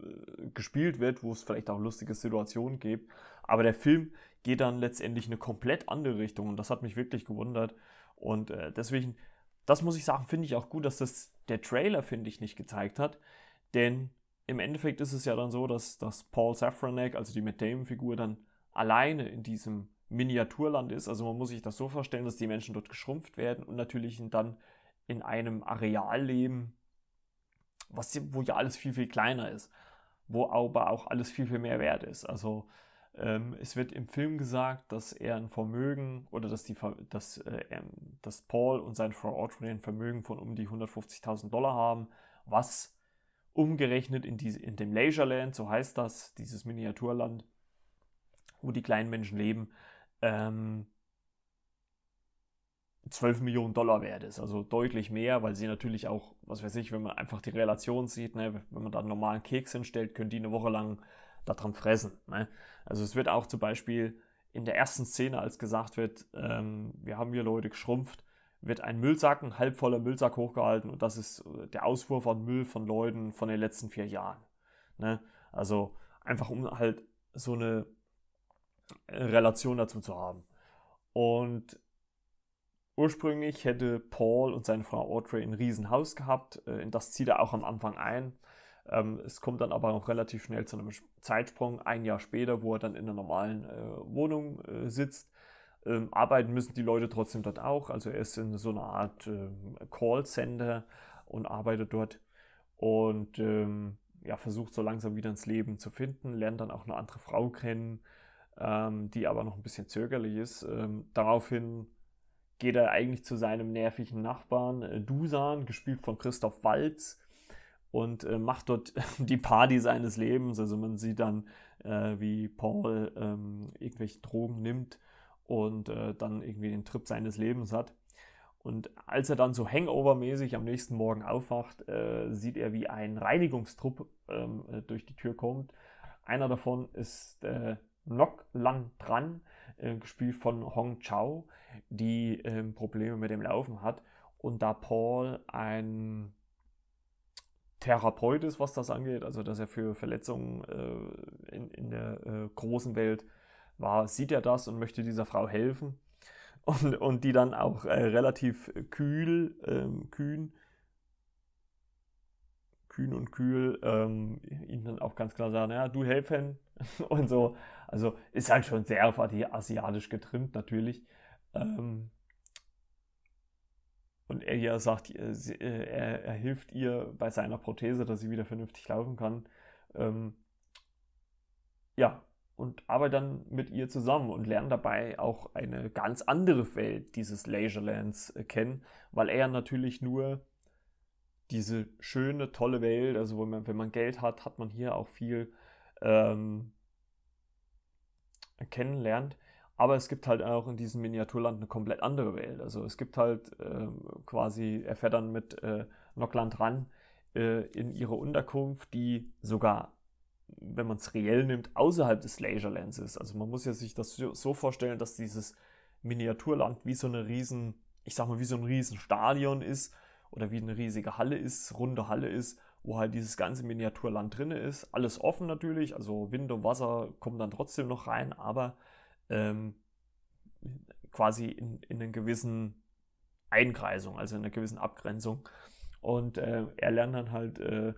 gespielt 0.54 1.00
wird, 1.00 1.24
wo 1.24 1.34
es 1.34 1.44
vielleicht 1.44 1.70
auch 1.70 1.80
lustige 1.80 2.14
Situationen 2.14 2.80
gibt. 2.80 3.12
Aber 3.44 3.64
der 3.64 3.74
Film 3.74 4.12
geht 4.44 4.62
dann 4.62 4.80
letztendlich 4.80 5.28
eine 5.28 5.38
komplett 5.38 5.90
andere 5.90 6.18
Richtung 6.18 6.50
und 6.50 6.58
das 6.58 6.70
hat 6.70 6.84
mich 6.84 6.96
wirklich 6.96 7.26
gewundert. 7.26 7.74
Und 8.16 8.52
äh, 8.52 8.72
deswegen, 8.72 9.16
das 9.66 9.82
muss 9.82 9.98
ich 9.98 10.06
sagen, 10.06 10.26
finde 10.26 10.46
ich 10.46 10.56
auch 10.56 10.70
gut, 10.70 10.86
dass 10.86 10.98
das 10.98 11.34
der 11.48 11.62
Trailer, 11.62 12.04
finde 12.04 12.30
ich, 12.30 12.42
nicht 12.42 12.56
gezeigt 12.56 13.00
hat. 13.00 13.18
Denn 13.74 14.12
im 14.46 14.60
Endeffekt 14.60 15.02
ist 15.02 15.14
es 15.14 15.26
ja 15.26 15.36
dann 15.36 15.52
so, 15.52 15.68
dass, 15.68 15.98
dass 15.98 16.26
Paul 16.26 16.56
Safranek, 16.56 17.16
also 17.16 17.34
die 17.34 17.42
Matt 17.42 17.62
Damon-Figur, 17.62 18.16
dann 18.16 18.38
alleine 18.72 19.28
in 19.28 19.44
diesem 19.44 19.90
Miniaturland 20.10 20.92
ist. 20.92 21.08
Also 21.08 21.26
man 21.26 21.38
muss 21.38 21.50
sich 21.50 21.62
das 21.62 21.78
so 21.78 21.90
vorstellen, 21.90 22.26
dass 22.26 22.38
die 22.38 22.48
Menschen 22.48 22.74
dort 22.74 22.90
geschrumpft 22.90 23.38
werden 23.38 23.64
und 23.64 23.76
natürlich 23.76 24.22
dann 24.30 24.58
in 25.08 25.22
einem 25.22 25.64
Areal 25.64 26.24
leben, 26.24 26.76
was, 27.90 28.20
wo 28.34 28.42
ja 28.42 28.56
alles 28.56 28.78
viel, 28.78 28.94
viel 28.94 29.08
kleiner 29.08 29.52
ist, 29.52 29.72
wo 30.28 30.50
aber 30.50 30.90
auch 30.90 31.08
alles 31.08 31.32
viel, 31.32 31.48
viel 31.48 31.60
mehr 31.60 31.80
wert 31.80 32.04
ist. 32.04 32.26
Also 32.26 32.68
ähm, 33.16 33.56
es 33.60 33.76
wird 33.76 33.92
im 33.92 34.08
Film 34.08 34.38
gesagt, 34.38 34.92
dass 34.92 35.14
er 35.14 35.36
ein 35.36 35.50
Vermögen 35.50 36.28
oder 36.32 36.50
dass, 36.50 36.64
die, 36.64 36.76
dass, 37.10 37.38
äh, 37.40 37.82
dass 38.22 38.42
Paul 38.42 38.80
und 38.80 38.96
seine 38.96 39.14
Frau 39.14 39.36
Audrey 39.36 39.70
ein 39.70 39.82
Vermögen 39.82 40.24
von 40.24 40.40
um 40.40 40.56
die 40.56 40.68
150.000 40.68 41.50
Dollar 41.50 41.74
haben, 41.76 42.08
was 42.46 42.96
umgerechnet 43.54 44.26
in, 44.26 44.38
diese, 44.38 44.60
in 44.60 44.76
dem 44.76 44.92
Leisureland, 44.94 45.54
so 45.54 45.70
heißt 45.70 45.98
das, 45.98 46.34
dieses 46.36 46.66
Miniaturland, 46.66 47.46
wo 48.62 48.72
die 48.72 48.82
kleinen 48.82 49.12
Menschen 49.12 49.38
leben, 49.38 49.70
ähm, 50.22 50.88
12 53.10 53.42
Millionen 53.42 53.76
Dollar 53.76 54.02
wert 54.02 54.24
ist. 54.24 54.40
Also 54.40 54.64
deutlich 54.64 55.12
mehr, 55.12 55.44
weil 55.44 55.54
sie 55.54 55.68
natürlich 55.68 56.08
auch, 56.08 56.34
was 56.42 56.64
weiß 56.64 56.76
ich, 56.78 56.92
wenn 56.92 57.04
man 57.04 57.18
einfach 57.18 57.42
die 57.42 57.52
Relation 57.52 58.08
sieht, 58.08 58.36
ne, 58.36 58.64
wenn 58.72 58.84
man 58.84 58.92
da 58.92 59.00
einen 59.00 59.10
normalen 59.10 59.44
Keks 59.44 59.74
hinstellt, 59.74 60.16
können 60.16 60.32
die 60.32 60.38
eine 60.38 60.52
Woche 60.52 60.70
lang 60.70 61.00
daran 61.46 61.74
fressen. 61.74 62.20
Ne? 62.28 62.48
Also 62.86 63.04
es 63.04 63.16
wird 63.16 63.28
auch 63.30 63.48
zum 63.48 63.60
Beispiel 63.60 64.20
in 64.52 64.66
der 64.66 64.76
ersten 64.76 65.06
Szene, 65.06 65.40
als 65.40 65.58
gesagt 65.58 65.98
wird, 65.98 66.26
ähm, 66.34 66.94
wir 67.02 67.18
haben 67.18 67.34
hier 67.34 67.44
Leute 67.44 67.70
geschrumpft, 67.70 68.24
wird 68.62 68.82
ein 68.82 69.00
Müllsack, 69.00 69.42
ein 69.42 69.58
halb 69.58 69.76
voller 69.76 70.00
Müllsack 70.00 70.38
hochgehalten 70.38 70.90
und 70.90 71.02
das 71.02 71.18
ist 71.18 71.40
äh, 71.40 71.68
der 71.68 71.86
Auswurf 71.86 72.24
von 72.24 72.46
Müll 72.46 72.66
von 72.66 72.86
Leuten 72.86 73.32
von 73.32 73.50
den 73.50 73.60
letzten 73.60 73.90
vier 73.90 74.08
Jahren. 74.08 74.42
Ne? 74.98 75.20
Also 75.52 75.96
einfach 76.24 76.50
um 76.50 76.70
halt 76.78 77.04
so 77.34 77.54
eine 77.54 77.86
äh, 79.08 79.24
Relation 79.24 79.78
dazu 79.78 80.02
zu 80.02 80.16
haben. 80.16 80.44
Und 81.14 81.80
ursprünglich 82.96 83.66
hätte 83.66 84.00
Paul 84.00 84.54
und 84.54 84.66
seine 84.66 84.84
Frau 84.84 85.02
Audrey 85.02 85.44
ein 85.44 85.54
Riesenhaus 85.54 86.16
gehabt, 86.16 86.62
äh, 86.68 86.82
in 86.82 86.92
das 86.92 87.12
zieht 87.12 87.28
er 87.28 87.40
auch 87.40 87.54
am 87.54 87.64
Anfang 87.64 87.98
ein. 87.98 88.38
Ähm, 88.90 89.22
es 89.26 89.42
kommt 89.42 89.62
dann 89.62 89.72
aber 89.72 89.92
noch 89.92 90.08
relativ 90.08 90.44
schnell 90.44 90.66
zu 90.66 90.78
einem 90.78 90.90
Zeitsprung, 91.22 91.82
ein 91.82 92.04
Jahr 92.04 92.20
später, 92.20 92.62
wo 92.62 92.76
er 92.76 92.80
dann 92.80 92.96
in 92.96 93.04
einer 93.04 93.14
normalen 93.14 93.64
äh, 93.66 93.70
Wohnung 94.06 94.62
äh, 94.66 94.90
sitzt. 94.90 95.32
Ähm, 95.86 96.10
arbeiten 96.14 96.54
müssen 96.54 96.74
die 96.74 96.82
Leute 96.82 97.10
trotzdem 97.10 97.44
dort 97.44 97.60
auch. 97.60 97.90
Also 97.90 98.10
er 98.10 98.20
ist 98.20 98.38
in 98.38 98.58
so 98.58 98.70
einer 98.70 98.84
Art 98.84 99.28
ähm, 99.28 99.78
Callcenter 99.90 100.86
und 101.26 101.46
arbeitet 101.46 101.94
dort 101.94 102.20
und 102.78 103.40
ähm, 103.40 103.98
ja, 104.24 104.38
versucht 104.38 104.74
so 104.74 104.82
langsam 104.82 105.16
wieder 105.16 105.30
ins 105.30 105.46
Leben 105.46 105.78
zu 105.78 105.90
finden, 105.90 106.34
lernt 106.34 106.62
dann 106.62 106.72
auch 106.72 106.86
eine 106.86 106.96
andere 106.96 107.20
Frau 107.20 107.50
kennen, 107.50 108.00
ähm, 108.58 109.10
die 109.12 109.28
aber 109.28 109.44
noch 109.44 109.56
ein 109.56 109.64
bisschen 109.64 109.88
zögerlich 109.88 110.38
ist. 110.38 110.64
Ähm, 110.64 111.06
daraufhin 111.14 111.88
geht 112.60 112.76
er 112.76 112.92
eigentlich 112.92 113.26
zu 113.26 113.36
seinem 113.36 113.72
nervigen 113.72 114.22
Nachbarn 114.22 114.84
äh, 114.84 115.02
Dusan, 115.02 115.66
gespielt 115.66 116.02
von 116.02 116.18
Christoph 116.18 116.64
Walz, 116.64 117.20
und 117.94 118.24
äh, 118.24 118.40
macht 118.40 118.70
dort 118.70 118.92
die 119.20 119.38
Party 119.38 119.80
seines 119.80 120.18
Lebens. 120.18 120.60
Also 120.60 120.76
man 120.76 120.98
sieht 120.98 121.20
dann, 121.20 121.48
äh, 121.84 122.16
wie 122.20 122.48
Paul 122.48 123.14
ähm, 123.16 123.72
irgendwelche 123.80 124.20
Drogen 124.20 124.64
nimmt 124.64 124.98
und 125.46 125.90
äh, 125.90 126.16
dann 126.16 126.42
irgendwie 126.42 126.72
den 126.72 126.86
Trip 126.86 127.08
seines 127.08 127.38
Lebens 127.38 127.72
hat. 127.72 127.94
Und 128.64 128.90
als 129.06 129.30
er 129.30 129.36
dann 129.36 129.54
so 129.54 129.70
Hangover-mäßig 129.70 130.56
am 130.56 130.64
nächsten 130.64 130.96
Morgen 130.96 131.22
aufwacht, 131.22 131.88
äh, 131.88 132.34
sieht 132.34 132.58
er, 132.58 132.74
wie 132.74 132.90
ein 132.90 133.20
Reinigungstrupp 133.20 134.08
ähm, 134.28 134.64
äh, 134.72 134.82
durch 134.82 135.06
die 135.06 135.16
Tür 135.16 135.38
kommt. 135.38 135.72
Einer 136.26 136.48
davon 136.48 136.90
ist 136.94 137.44
äh, 137.44 137.76
Nok 138.06 138.44
Lan 138.54 138.90
Tran, 138.98 139.42
äh, 139.78 139.96
gespielt 139.98 140.38
von 140.38 140.76
Hong 140.76 141.00
Chao, 141.00 141.46
die 141.90 142.40
ähm, 142.44 142.74
Probleme 142.74 143.18
mit 143.18 143.30
dem 143.30 143.42
Laufen 143.44 143.84
hat. 143.84 144.02
Und 144.40 144.64
da 144.64 144.74
Paul 144.74 145.42
ein 145.46 146.34
Therapeut 147.84 148.44
ist, 148.46 148.60
was 148.60 148.74
das 148.74 148.90
angeht, 148.90 149.24
also 149.24 149.44
dass 149.44 149.60
er 149.60 149.68
für 149.68 149.94
Verletzungen 149.94 150.64
äh, 150.64 151.56
in, 151.56 151.70
in, 151.72 151.90
der 151.92 152.26
äh, 152.26 152.50
großen 152.56 152.96
Welt 152.96 153.26
war, 153.78 154.08
sieht 154.08 154.32
er 154.32 154.42
das 154.42 154.68
und 154.68 154.80
möchte 154.80 155.04
dieser 155.04 155.26
Frau 155.26 155.48
helfen. 155.48 156.00
Und, 156.66 156.96
und 156.96 157.26
die 157.26 157.34
dann 157.34 157.54
auch 157.54 157.84
äh, 157.84 157.92
relativ 157.92 158.72
kühl, 158.90 159.54
ähm, 159.66 160.10
kühn, 160.12 160.54
kühn 162.88 163.14
und 163.14 163.34
kühl 163.34 163.78
ähm, 163.84 164.40
ihnen 164.70 164.86
dann 164.86 165.00
auch 165.00 165.16
ganz 165.16 165.36
klar 165.36 165.52
sagen, 165.52 165.74
ja, 165.74 165.90
du 165.90 166.06
helfen 166.06 166.58
und 167.10 167.28
so. 167.28 167.58
Also 167.90 168.16
ist 168.32 168.50
halt 168.50 168.64
schon 168.66 168.86
sehr 168.86 169.04
asiatisch 169.54 170.08
getrimmt 170.08 170.56
natürlich. 170.56 171.04
Ähm, 171.54 172.12
und 174.28 174.44
er 174.44 174.56
hier 174.56 174.80
sagt, 174.80 175.10
äh, 175.10 175.32
äh, 175.32 175.84
er, 175.86 176.26
er, 176.26 176.34
hilft 176.34 176.72
ihr 176.72 177.14
bei 177.18 177.30
seiner 177.30 177.58
Prothese, 177.58 178.06
dass 178.06 178.22
sie 178.22 178.30
wieder 178.30 178.46
vernünftig 178.46 178.88
laufen 178.88 179.16
kann. 179.16 179.48
Ähm, 179.96 180.36
ja, 181.96 182.24
und 182.56 182.84
arbeitet 182.88 183.16
dann 183.16 183.46
mit 183.50 183.70
ihr 183.70 183.90
zusammen 183.90 184.30
und 184.30 184.48
lernt 184.48 184.72
dabei 184.72 185.20
auch 185.20 185.54
eine 185.54 185.90
ganz 185.90 186.22
andere 186.22 186.76
Welt 186.76 187.16
dieses 187.16 187.46
Leisurelands 187.48 188.30
äh, 188.32 188.44
kennen, 188.44 188.84
weil 189.12 189.30
er 189.30 189.48
natürlich 189.48 190.02
nur 190.02 190.46
diese 191.52 191.88
schöne, 192.00 192.52
tolle 192.52 192.82
Welt, 192.82 193.18
also 193.18 193.40
wenn 193.40 193.50
man, 193.50 193.68
wenn 193.68 193.76
man 193.76 193.92
Geld 193.92 194.22
hat, 194.22 194.46
hat 194.46 194.60
man 194.60 194.70
hier 194.70 194.96
auch 194.96 195.08
viel 195.08 195.52
ähm, 196.02 196.72
kennenlernt. 198.70 199.36
Aber 199.84 199.98
es 199.98 200.08
gibt 200.08 200.28
halt 200.28 200.42
auch 200.42 200.70
in 200.70 200.78
diesem 200.78 201.02
Miniaturland 201.02 201.58
eine 201.58 201.68
komplett 201.68 202.02
andere 202.04 202.36
Welt. 202.36 202.62
Also 202.62 202.86
es 202.86 202.96
gibt 202.96 203.18
halt 203.18 203.52
ähm, 203.60 204.00
quasi, 204.26 204.82
er 204.88 204.96
fährt 204.96 205.14
dann 205.14 205.34
mit 205.34 205.62
äh, 205.62 205.84
Nockland 206.16 206.58
ran 206.62 206.86
äh, 207.36 207.66
in 207.72 207.94
ihre 207.94 208.14
Unterkunft, 208.14 208.94
die 208.94 209.30
sogar, 209.42 209.92
wenn 210.48 210.88
man 210.88 210.96
es 210.96 211.14
reell 211.14 211.44
nimmt, 211.44 211.70
außerhalb 211.74 212.22
des 212.22 212.40
Leisurelands 212.40 212.98
ist. 212.98 213.18
Also 213.18 213.38
man 213.38 213.50
muss 213.50 213.66
ja 213.66 213.74
sich 213.74 213.94
das 213.94 214.16
so 214.16 214.54
vorstellen, 214.54 214.98
dass 215.00 215.18
dieses 215.18 215.54
Miniaturland 216.02 216.80
wie 216.86 216.94
so 216.94 217.08
eine 217.08 217.28
riesen, 217.28 217.74
ich 218.06 218.16
sag 218.16 218.30
mal, 218.30 218.40
wie 218.40 218.46
so 218.46 218.56
ein 218.56 218.64
riesen 218.64 218.98
Stadion 218.98 219.62
ist 219.62 219.94
oder 220.32 220.50
wie 220.50 220.62
eine 220.62 220.78
riesige 220.78 221.18
Halle 221.18 221.38
ist, 221.38 221.78
runde 221.78 222.08
Halle 222.08 222.30
ist, 222.30 222.58
wo 222.84 223.00
halt 223.00 223.14
dieses 223.14 223.36
ganze 223.36 223.66
Miniaturland 223.66 224.38
drin 224.38 224.52
ist. 224.52 224.88
Alles 224.94 225.20
offen 225.20 225.46
natürlich, 225.46 225.94
also 225.94 226.32
Wind 226.32 226.54
und 226.54 226.64
Wasser 226.64 227.10
kommen 227.20 227.38
dann 227.38 227.52
trotzdem 227.52 227.90
noch 227.90 228.08
rein, 228.08 228.32
aber 228.32 228.78
ähm, 229.34 229.76
quasi 231.12 231.48
in, 231.48 231.80
in 231.90 232.02
einer 232.02 232.12
gewissen 232.12 232.82
Einkreisung, 233.50 234.18
also 234.18 234.36
in 234.36 234.44
einer 234.44 234.52
gewissen 234.52 234.78
Abgrenzung. 234.78 235.48
Und 236.02 236.38
äh, 236.38 236.66
er 236.78 236.92
lernt 236.92 237.16
dann 237.16 237.32
halt 237.32 237.60
äh, 237.60 237.94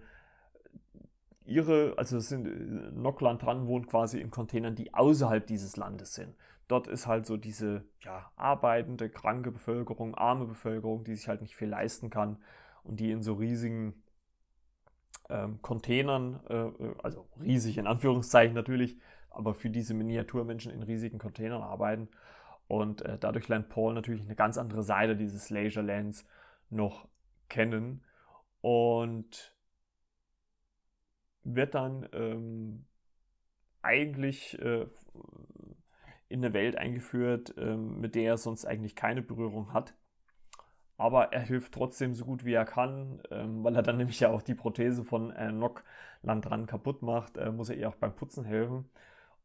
ihre, 1.45 1.93
also 1.97 2.17
es 2.17 2.29
sind 2.29 2.47
äh, 2.47 2.91
Nockland 2.91 3.43
dran, 3.43 3.67
wohnt 3.67 3.87
quasi 3.87 4.19
in 4.19 4.31
Containern, 4.31 4.75
die 4.75 4.93
außerhalb 4.93 5.45
dieses 5.45 5.77
Landes 5.77 6.13
sind. 6.13 6.35
Dort 6.67 6.87
ist 6.87 7.07
halt 7.07 7.25
so 7.25 7.37
diese 7.37 7.85
ja, 8.01 8.31
arbeitende, 8.35 9.09
kranke 9.09 9.51
Bevölkerung, 9.51 10.15
arme 10.15 10.45
Bevölkerung, 10.45 11.03
die 11.03 11.15
sich 11.15 11.27
halt 11.27 11.41
nicht 11.41 11.55
viel 11.55 11.69
leisten 11.69 12.09
kann 12.09 12.37
und 12.83 12.99
die 12.99 13.11
in 13.11 13.21
so 13.21 13.33
riesigen 13.33 14.03
ähm, 15.29 15.61
Containern, 15.61 16.39
äh, 16.49 16.55
äh 16.55 16.95
also 17.03 17.27
riesig 17.39 17.77
in 17.77 17.87
Anführungszeichen 17.87 18.55
natürlich, 18.55 18.97
aber 19.35 19.53
für 19.53 19.69
diese 19.69 19.93
Miniaturmenschen 19.93 20.71
in 20.71 20.83
riesigen 20.83 21.19
Containern 21.19 21.61
arbeiten. 21.61 22.09
Und 22.67 23.03
äh, 23.03 23.17
dadurch 23.19 23.47
lernt 23.47 23.69
Paul 23.69 23.93
natürlich 23.93 24.23
eine 24.23 24.35
ganz 24.35 24.57
andere 24.57 24.83
Seite 24.83 25.15
dieses 25.15 25.49
Leisurelands 25.49 26.25
noch 26.69 27.07
kennen 27.47 28.03
und 28.61 29.55
wird 31.43 31.75
dann 31.75 32.09
ähm, 32.11 32.85
eigentlich 33.83 34.59
äh, 34.59 34.87
in 36.27 36.43
eine 36.43 36.53
Welt 36.53 36.75
eingeführt, 36.75 37.53
ähm, 37.57 37.99
mit 38.01 38.15
der 38.15 38.23
er 38.23 38.37
sonst 38.37 38.65
eigentlich 38.65 38.95
keine 38.95 39.21
Berührung 39.21 39.73
hat. 39.73 39.93
Aber 40.97 41.33
er 41.33 41.41
hilft 41.41 41.73
trotzdem 41.73 42.15
so 42.15 42.25
gut 42.25 42.45
wie 42.45 42.53
er 42.53 42.65
kann, 42.65 43.21
ähm, 43.29 43.63
weil 43.63 43.75
er 43.75 43.83
dann 43.83 43.97
nämlich 43.97 44.19
ja 44.19 44.29
auch 44.29 44.41
die 44.41 44.55
Prothese 44.55 45.03
von 45.03 45.31
äh, 45.31 45.51
Nock 45.51 45.83
Landran 46.23 46.65
kaputt 46.65 47.03
macht, 47.03 47.37
äh, 47.37 47.51
muss 47.51 47.69
er 47.69 47.77
ihr 47.77 47.89
auch 47.89 47.95
beim 47.95 48.15
Putzen 48.15 48.45
helfen. 48.45 48.89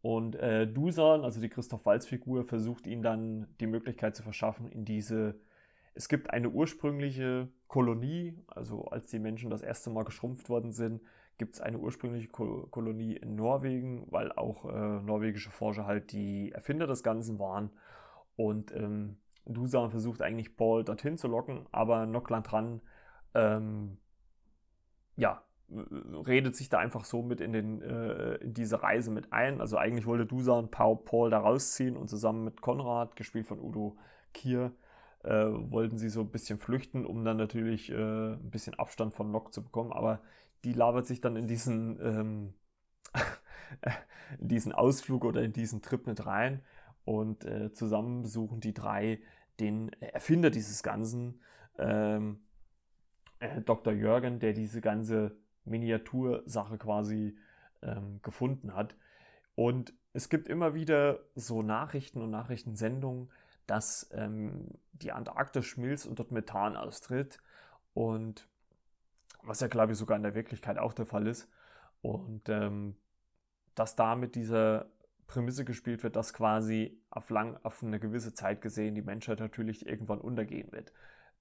Und 0.02 0.34
äh, 0.36 0.66
Dusan, 0.66 1.24
also 1.24 1.40
die 1.40 1.48
Christoph 1.48 1.84
Walz-Figur, 1.84 2.44
versucht 2.44 2.86
ihm 2.86 3.02
dann 3.02 3.48
die 3.60 3.66
Möglichkeit 3.66 4.16
zu 4.16 4.22
verschaffen, 4.22 4.70
in 4.70 4.84
diese. 4.84 5.38
Es 5.92 6.08
gibt 6.08 6.30
eine 6.30 6.48
ursprüngliche 6.48 7.48
Kolonie, 7.66 8.38
also 8.46 8.84
als 8.84 9.08
die 9.08 9.18
Menschen 9.18 9.50
das 9.50 9.60
erste 9.60 9.90
Mal 9.90 10.04
geschrumpft 10.04 10.48
worden 10.48 10.72
sind, 10.72 11.02
gibt 11.36 11.54
es 11.54 11.60
eine 11.60 11.78
ursprüngliche 11.78 12.28
Ko 12.28 12.68
Kolonie 12.70 13.16
in 13.16 13.34
Norwegen, 13.34 14.06
weil 14.10 14.30
auch 14.32 14.66
äh, 14.66 15.00
norwegische 15.02 15.50
Forscher 15.50 15.86
halt 15.86 16.12
die 16.12 16.52
Erfinder 16.52 16.86
des 16.86 17.02
Ganzen 17.02 17.38
waren. 17.38 17.70
Und 18.36 18.74
ähm, 18.74 19.16
Dusan 19.46 19.90
versucht 19.90 20.22
eigentlich 20.22 20.56
Paul 20.56 20.84
dorthin 20.84 21.18
zu 21.18 21.28
locken, 21.28 21.66
aber 21.72 22.06
Nockland 22.06 22.50
dran, 22.50 22.80
ähm, 23.34 23.98
ja, 25.16 25.42
redet 26.26 26.56
sich 26.56 26.68
da 26.68 26.78
einfach 26.78 27.04
so 27.04 27.22
mit 27.22 27.40
in, 27.40 27.52
den, 27.52 27.82
äh, 27.82 28.34
in 28.36 28.54
diese 28.54 28.82
Reise 28.82 29.10
mit 29.10 29.32
ein. 29.32 29.60
Also 29.60 29.76
eigentlich 29.76 30.06
wollte 30.06 30.26
Dusan 30.26 30.70
Paul, 30.70 30.96
Paul 30.96 31.30
da 31.30 31.38
rausziehen 31.38 31.96
und 31.96 32.08
zusammen 32.08 32.44
mit 32.44 32.60
Konrad, 32.60 33.16
gespielt 33.16 33.46
von 33.46 33.60
Udo 33.60 33.96
Kier, 34.32 34.72
äh, 35.22 35.30
wollten 35.30 35.98
sie 35.98 36.08
so 36.08 36.20
ein 36.20 36.30
bisschen 36.30 36.58
flüchten, 36.58 37.06
um 37.06 37.24
dann 37.24 37.36
natürlich 37.36 37.90
äh, 37.90 38.32
ein 38.32 38.50
bisschen 38.50 38.78
Abstand 38.78 39.14
von 39.14 39.30
Nock 39.30 39.52
zu 39.52 39.62
bekommen. 39.62 39.92
Aber 39.92 40.20
die 40.64 40.72
labert 40.72 41.06
sich 41.06 41.20
dann 41.20 41.36
in 41.36 41.46
diesen, 41.46 42.00
ähm, 42.00 42.54
in 44.40 44.48
diesen 44.48 44.72
Ausflug 44.72 45.24
oder 45.24 45.42
in 45.42 45.52
diesen 45.52 45.82
Trip 45.82 46.06
mit 46.06 46.26
rein. 46.26 46.62
Und 47.04 47.44
äh, 47.44 47.72
zusammen 47.72 48.22
besuchen 48.22 48.60
die 48.60 48.74
drei 48.74 49.20
den 49.58 49.92
Erfinder 50.00 50.50
dieses 50.50 50.82
Ganzen, 50.82 51.40
ähm, 51.78 52.40
äh, 53.40 53.60
Dr. 53.62 53.92
Jürgen, 53.92 54.38
der 54.38 54.52
diese 54.52 54.80
ganze 54.80 55.36
Miniatursache 55.70 56.78
quasi 56.78 57.36
ähm, 57.82 58.20
gefunden 58.22 58.74
hat. 58.74 58.96
Und 59.54 59.94
es 60.12 60.28
gibt 60.28 60.48
immer 60.48 60.74
wieder 60.74 61.20
so 61.34 61.62
Nachrichten 61.62 62.20
und 62.20 62.30
Nachrichtensendungen, 62.30 63.30
dass 63.66 64.10
ähm, 64.12 64.66
die 64.92 65.12
Antarktis 65.12 65.64
schmilzt 65.66 66.06
und 66.06 66.18
dort 66.18 66.32
Methan 66.32 66.76
austritt. 66.76 67.38
Und 67.94 68.48
was 69.42 69.60
ja, 69.60 69.68
glaube 69.68 69.92
ich, 69.92 69.98
sogar 69.98 70.16
in 70.16 70.22
der 70.22 70.34
Wirklichkeit 70.34 70.78
auch 70.78 70.92
der 70.92 71.06
Fall 71.06 71.26
ist. 71.26 71.48
Und 72.02 72.48
ähm, 72.48 72.96
dass 73.74 73.96
da 73.96 74.16
mit 74.16 74.34
dieser 74.34 74.90
Prämisse 75.26 75.64
gespielt 75.64 76.02
wird, 76.02 76.16
dass 76.16 76.34
quasi 76.34 77.00
auf, 77.08 77.30
lang, 77.30 77.58
auf 77.62 77.82
eine 77.82 78.00
gewisse 78.00 78.34
Zeit 78.34 78.60
gesehen 78.60 78.94
die 78.94 79.02
Menschheit 79.02 79.38
natürlich 79.38 79.86
irgendwann 79.86 80.20
untergehen 80.20 80.72
wird 80.72 80.92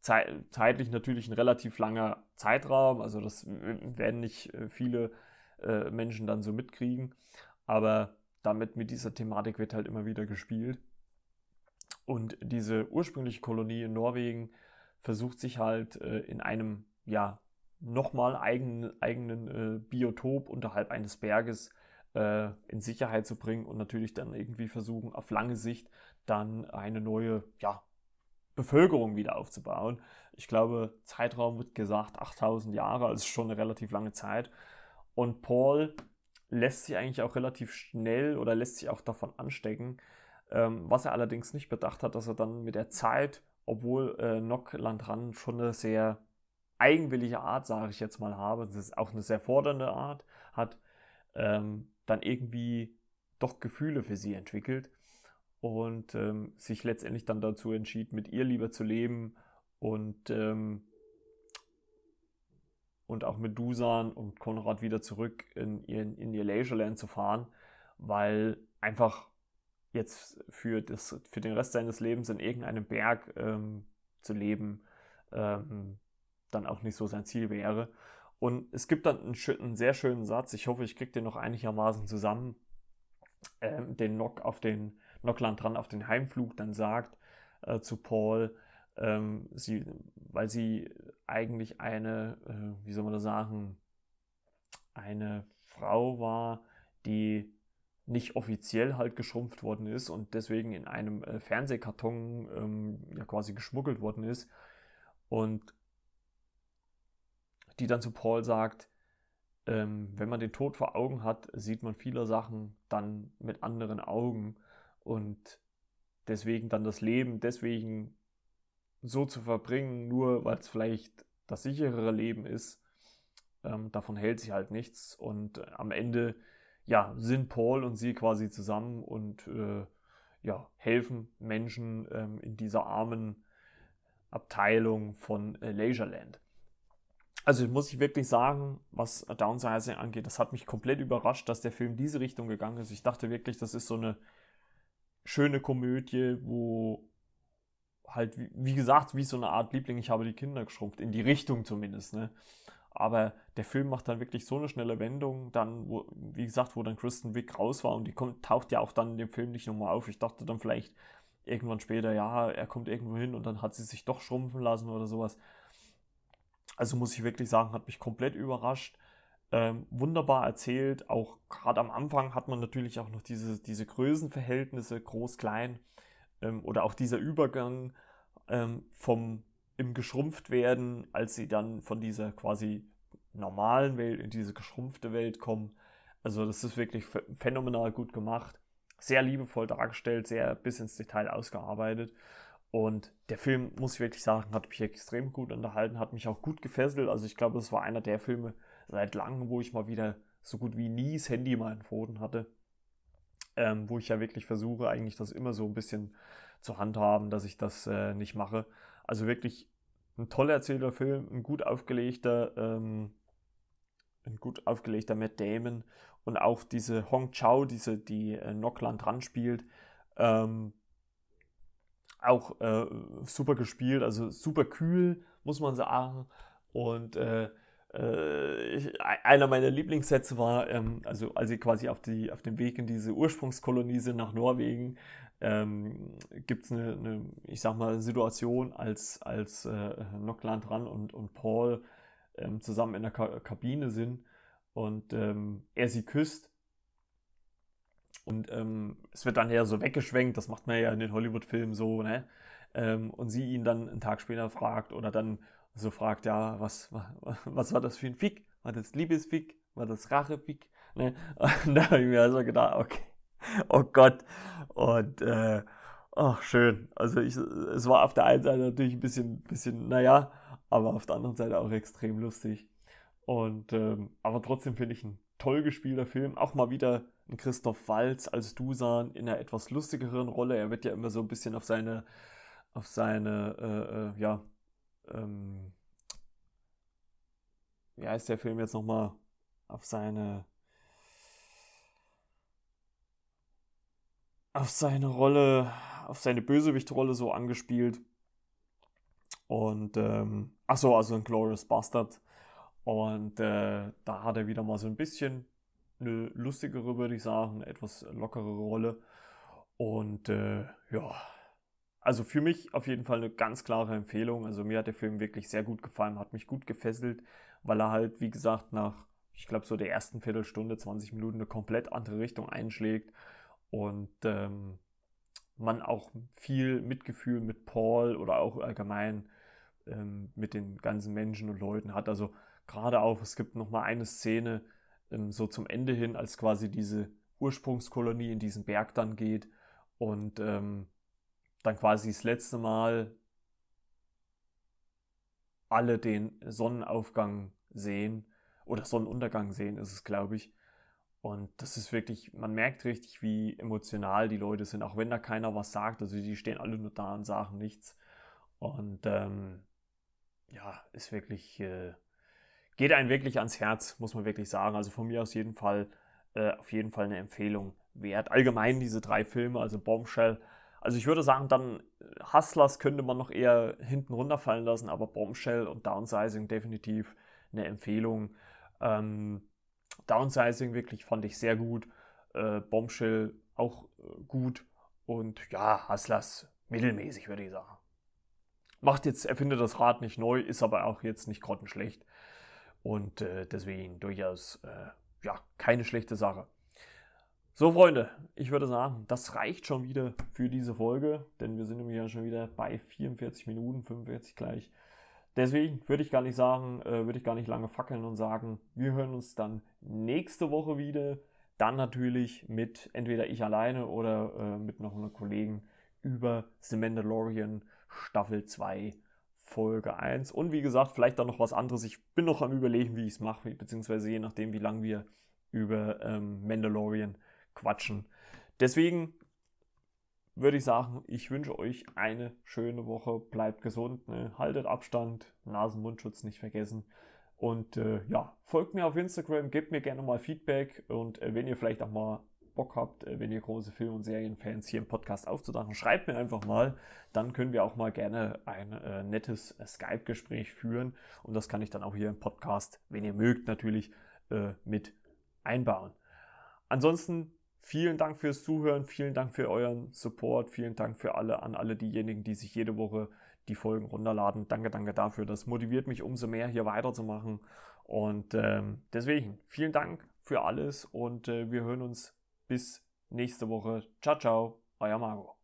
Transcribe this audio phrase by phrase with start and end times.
[0.02, 5.12] zeitlich natürlich ein relativ langer Zeitraum, also das werden nicht äh, viele
[5.62, 7.14] äh, Menschen dann so mitkriegen,
[7.66, 10.80] aber damit mit dieser Thematik wird halt immer wieder gespielt.
[12.06, 14.50] Und diese ursprüngliche Kolonie in Norwegen
[15.02, 17.40] versucht sich halt äh, in einem, ja,
[17.82, 21.70] nochmal eigenen, eigenen Biotop unterhalb eines Berges
[22.14, 25.90] in Sicherheit zu bringen und natürlich dann irgendwie versuchen, auf lange Sicht
[26.26, 27.82] dann eine neue, ja,
[28.60, 30.02] Bevölkerung wieder aufzubauen.
[30.34, 34.50] Ich glaube, Zeitraum wird gesagt 8000 Jahre, also schon eine relativ lange Zeit.
[35.16, 35.96] Und Paul
[36.50, 39.98] lässt sich eigentlich auch relativ schnell oder lässt sich auch davon anstecken.
[40.52, 44.42] Ähm, was er allerdings nicht bedacht hat, dass er dann mit der Zeit, obwohl äh,
[44.42, 46.20] Nock Landran schon eine sehr
[46.80, 50.78] eigenwillige Art, sage ich jetzt mal, habe, das ist auch eine sehr fordernde Art, hat,
[51.36, 52.98] ähm, dann irgendwie
[53.40, 54.90] doch Gefühle für sie entwickelt
[55.62, 59.36] und ähm, sich letztendlich dann dazu entschied, mit ihr lieber zu leben
[59.80, 60.84] und, ähm,
[63.08, 67.48] und auch mit Dusan und Konrad wieder zurück in ihr, in ihr Leisureland zu fahren,
[67.98, 69.28] weil einfach
[69.92, 73.86] jetzt für, das, für den Rest seines Lebens in irgendeinem Berg ähm,
[74.22, 74.84] zu leben
[75.32, 75.98] ähm,
[76.52, 77.90] dann auch nicht so sein Ziel wäre.
[78.40, 81.36] Und es gibt dann einen, einen sehr schönen Satz, ich hoffe, ich kriege den noch
[81.36, 82.56] einigermaßen zusammen,
[83.62, 87.18] ähm, den Nock auf den Nockland dran auf den Heimflug dann sagt
[87.62, 88.56] äh, zu Paul,
[88.98, 90.90] ähm, sie, weil sie
[91.28, 93.78] eigentlich eine, äh, wie soll man das sagen,
[94.94, 96.64] eine Frau war,
[97.06, 97.54] die
[98.06, 103.54] nicht offiziell halt geschrumpft worden ist und deswegen in einem äh, Fernsehkarton ähm, ja quasi
[103.54, 104.50] geschmuggelt worden ist
[105.30, 105.76] und
[107.80, 108.90] die dann zu Paul sagt,
[109.68, 114.00] ähm, wenn man den Tod vor Augen hat, sieht man viele Sachen dann mit anderen
[114.00, 114.58] Augen
[115.04, 115.60] und
[116.28, 118.16] deswegen dann das Leben deswegen
[119.02, 122.82] so zu verbringen, nur weil es vielleicht das sicherere Leben ist,
[123.64, 126.36] ähm, davon hält sich halt nichts und äh, am Ende
[126.86, 129.86] ja sind Paul und sie quasi zusammen und äh,
[130.42, 133.44] ja helfen Menschen ähm, in dieser armen
[134.32, 136.40] Abteilung von äh, Leisureland.
[137.46, 141.72] Also muss ich wirklich sagen, was Downsizing angeht, das hat mich komplett überrascht, dass der
[141.72, 142.92] Film diese Richtung gegangen ist.
[142.92, 144.18] Ich dachte wirklich, das ist so eine
[145.30, 147.08] schöne Komödie, wo
[148.08, 151.12] halt, wie, wie gesagt, wie so eine Art Liebling, ich habe die Kinder geschrumpft, in
[151.12, 152.32] die Richtung zumindest, ne?
[152.90, 156.82] Aber der Film macht dann wirklich so eine schnelle Wendung, dann, wo, wie gesagt, wo
[156.82, 159.52] dann Kristen Wick raus war und die kommt, taucht ja auch dann in dem Film
[159.52, 160.08] nicht nochmal auf.
[160.08, 160.96] Ich dachte dann vielleicht
[161.46, 164.90] irgendwann später, ja, er kommt irgendwo hin und dann hat sie sich doch schrumpfen lassen
[164.90, 165.38] oder sowas.
[166.76, 168.98] Also muss ich wirklich sagen, hat mich komplett überrascht.
[169.52, 171.10] Ähm, wunderbar erzählt.
[171.10, 175.80] Auch gerade am Anfang hat man natürlich auch noch diese, diese Größenverhältnisse, groß, klein.
[176.42, 177.94] Ähm, oder auch dieser Übergang
[178.48, 179.44] ähm, vom
[179.78, 182.86] im geschrumpft werden, als sie dann von dieser quasi
[183.34, 185.76] normalen Welt in diese geschrumpfte Welt kommen.
[186.22, 187.06] Also das ist wirklich
[187.38, 188.60] phänomenal gut gemacht,
[189.00, 192.14] sehr liebevoll dargestellt, sehr bis ins Detail ausgearbeitet.
[192.72, 196.42] Und der Film, muss ich wirklich sagen, hat mich extrem gut unterhalten, hat mich auch
[196.42, 197.08] gut gefesselt.
[197.08, 198.54] Also ich glaube, das war einer der Filme
[198.90, 202.20] seit langem, wo ich mal wieder so gut wie nie das Handy in meinen Pfoten
[202.20, 202.48] hatte.
[203.56, 206.14] Ähm, wo ich ja wirklich versuche, eigentlich das immer so ein bisschen
[206.62, 208.66] zu handhaben, dass ich das äh, nicht mache.
[209.06, 209.68] Also wirklich
[210.18, 213.12] ein toll erzählter Film, ein gut aufgelegter, ähm,
[214.26, 215.84] ein gut aufgelegter Matt Damon
[216.26, 219.66] und auch diese Hong Chao, diese, die äh, Nockland dran spielt,
[220.18, 220.74] ähm,
[222.22, 222.86] auch äh,
[223.24, 226.28] super gespielt, also super kühl, muss man sagen.
[226.74, 227.50] Und äh,
[228.76, 232.78] ich, einer meiner Lieblingssätze war, ähm, also als sie quasi auf, die, auf dem Weg
[232.78, 234.98] in diese Ursprungskolonie sind nach Norwegen,
[235.42, 241.14] ähm, gibt es eine, eine, ich sag mal, Situation, als, als äh, Nockland ran und,
[241.14, 241.84] und Paul
[242.38, 244.24] ähm, zusammen in der Ka Kabine sind
[244.74, 246.50] und ähm, er sie küsst.
[248.26, 251.74] Und ähm, es wird dann eher so weggeschwenkt, das macht man ja in den Hollywood-Filmen
[251.74, 252.28] so, ne?
[252.76, 255.40] Ähm, und sie ihn dann einen Tag später fragt oder dann
[255.80, 256.90] so fragt, ja, was,
[257.46, 258.46] was war das für ein Fick?
[258.64, 259.58] War das Liebesfick?
[259.76, 260.70] War das Rachefick?
[260.96, 261.16] Ne?
[261.66, 263.04] Und da habe ich mir also gedacht, okay,
[263.70, 264.24] oh Gott.
[264.70, 265.64] Und äh,
[266.16, 266.90] ach, schön.
[266.96, 270.32] Also ich, es war auf der einen Seite natürlich ein bisschen, bisschen, naja,
[270.70, 272.68] aber auf der anderen Seite auch extrem lustig.
[273.26, 276.38] Und ähm, aber trotzdem finde ich ein toll gespielter Film.
[276.38, 280.58] Auch mal wieder ein Christoph Walz als Dusan in einer etwas lustigeren Rolle.
[280.58, 282.06] Er wird ja immer so ein bisschen auf seine,
[282.74, 284.44] auf seine, äh, äh, ja,
[285.14, 285.74] ähm,
[287.98, 289.12] wie heißt der Film jetzt nochmal?
[289.68, 290.46] Auf seine
[294.54, 295.72] auf seine Rolle,
[296.08, 298.00] auf seine Bösewichtrolle so angespielt.
[299.48, 302.20] Und, ähm, ach so, also ein Glorious Bastard.
[302.84, 305.46] Und äh, da hat er wieder mal so ein bisschen
[306.00, 309.02] eine lustigere, würde ich sagen, etwas lockere Rolle.
[309.78, 311.16] Und äh, ja,
[312.02, 314.46] also für mich auf jeden Fall eine ganz klare Empfehlung.
[314.46, 317.22] Also mir hat der Film wirklich sehr gut gefallen, hat mich gut gefesselt,
[317.64, 321.46] weil er halt, wie gesagt, nach, ich glaube, so der ersten Viertelstunde, 20 Minuten eine
[321.46, 323.12] komplett andere Richtung einschlägt
[323.70, 324.80] und ähm,
[325.58, 329.30] man auch viel Mitgefühl mit Paul oder auch allgemein
[329.88, 332.08] ähm, mit den ganzen Menschen und Leuten hat.
[332.08, 332.34] Also
[332.66, 334.64] gerade auch, es gibt noch mal eine Szene
[335.12, 339.50] ähm, so zum Ende hin, als quasi diese Ursprungskolonie in diesen Berg dann geht
[339.98, 340.88] und ähm,
[341.64, 343.16] dann quasi das letzte Mal
[345.70, 348.26] alle den Sonnenaufgang sehen
[348.66, 350.52] oder Sonnenuntergang sehen, ist es, glaube ich.
[351.22, 355.20] Und das ist wirklich, man merkt richtig, wie emotional die Leute sind, auch wenn da
[355.20, 356.02] keiner was sagt.
[356.02, 357.96] Also die stehen alle nur da und sagen nichts.
[358.60, 359.62] Und ähm,
[360.50, 361.94] ja, ist wirklich, äh,
[362.78, 364.76] geht einem wirklich ans Herz, muss man wirklich sagen.
[364.76, 365.90] Also von mir aus jeden Fall,
[366.36, 368.32] äh, auf jeden Fall eine Empfehlung wert.
[368.32, 370.40] Allgemein diese drei Filme, also Bombshell.
[370.82, 375.08] Also ich würde sagen, dann äh, Hustlers könnte man noch eher hinten runterfallen lassen, aber
[375.08, 377.16] Bombshell und Downsizing definitiv
[377.52, 378.36] eine Empfehlung.
[378.82, 379.42] Ähm,
[380.08, 381.88] Downsizing wirklich fand ich sehr gut.
[382.34, 384.66] Äh, Bombshell auch äh, gut.
[385.06, 387.78] Und ja, Hustlers mittelmäßig, würde ich sagen.
[388.82, 392.06] Macht jetzt, erfindet das Rad nicht neu, ist aber auch jetzt nicht grottenschlecht.
[392.84, 394.88] Und äh, deswegen durchaus, äh,
[395.24, 396.48] ja, keine schlechte Sache.
[397.60, 401.76] So, Freunde, ich würde sagen, das reicht schon wieder für diese Folge, denn wir sind
[401.76, 404.72] nämlich ja schon wieder bei 44 Minuten, 45 gleich.
[405.36, 408.62] deswegen würde ich gar nicht sagen, äh, würde ich gar nicht lange fackeln und sagen,
[408.76, 411.18] wir hören uns dann nächste Woche wieder.
[411.58, 415.68] Dann natürlich mit entweder ich alleine oder äh, mit noch einem Kollegen
[416.02, 418.96] über The Mandalorian Staffel 2
[419.36, 420.32] Folge 1.
[420.32, 421.84] Und wie gesagt, vielleicht dann noch was anderes.
[421.84, 425.06] Ich bin noch am überlegen, wie ich es mache, beziehungsweise je nachdem, wie lange wir
[425.52, 427.18] über ähm, Mandalorian
[427.60, 428.06] quatschen.
[428.60, 429.14] Deswegen
[430.36, 433.20] würde ich sagen, ich wünsche euch eine schöne Woche.
[433.20, 434.32] Bleibt gesund, ne?
[434.38, 436.86] haltet Abstand, Nasen-Mundschutz nicht vergessen.
[437.36, 441.48] Und äh, ja, folgt mir auf Instagram, gebt mir gerne mal Feedback und äh, wenn
[441.48, 442.22] ihr vielleicht auch mal
[442.56, 446.18] Bock habt, äh, wenn ihr große Film- und Serienfans hier im Podcast aufzudachen, schreibt mir
[446.18, 446.78] einfach mal.
[447.14, 450.96] Dann können wir auch mal gerne ein äh, nettes äh, Skype-Gespräch führen.
[451.24, 453.92] Und das kann ich dann auch hier im Podcast, wenn ihr mögt, natürlich
[454.30, 454.94] äh, mit
[455.46, 455.92] einbauen.
[456.68, 457.32] Ansonsten
[457.62, 461.76] vielen Dank fürs Zuhören, vielen Dank für euren Support, vielen Dank für alle an alle
[461.76, 463.10] diejenigen, die sich jede Woche
[463.48, 464.48] die Folgen runterladen.
[464.48, 465.26] Danke, danke dafür.
[465.26, 467.40] Das motiviert mich umso mehr, hier weiterzumachen.
[467.84, 472.16] Und ähm, deswegen vielen Dank für alles und äh, wir hören uns
[472.48, 473.84] bis nächste Woche.
[474.02, 475.39] Ciao, ciao, euer Margot.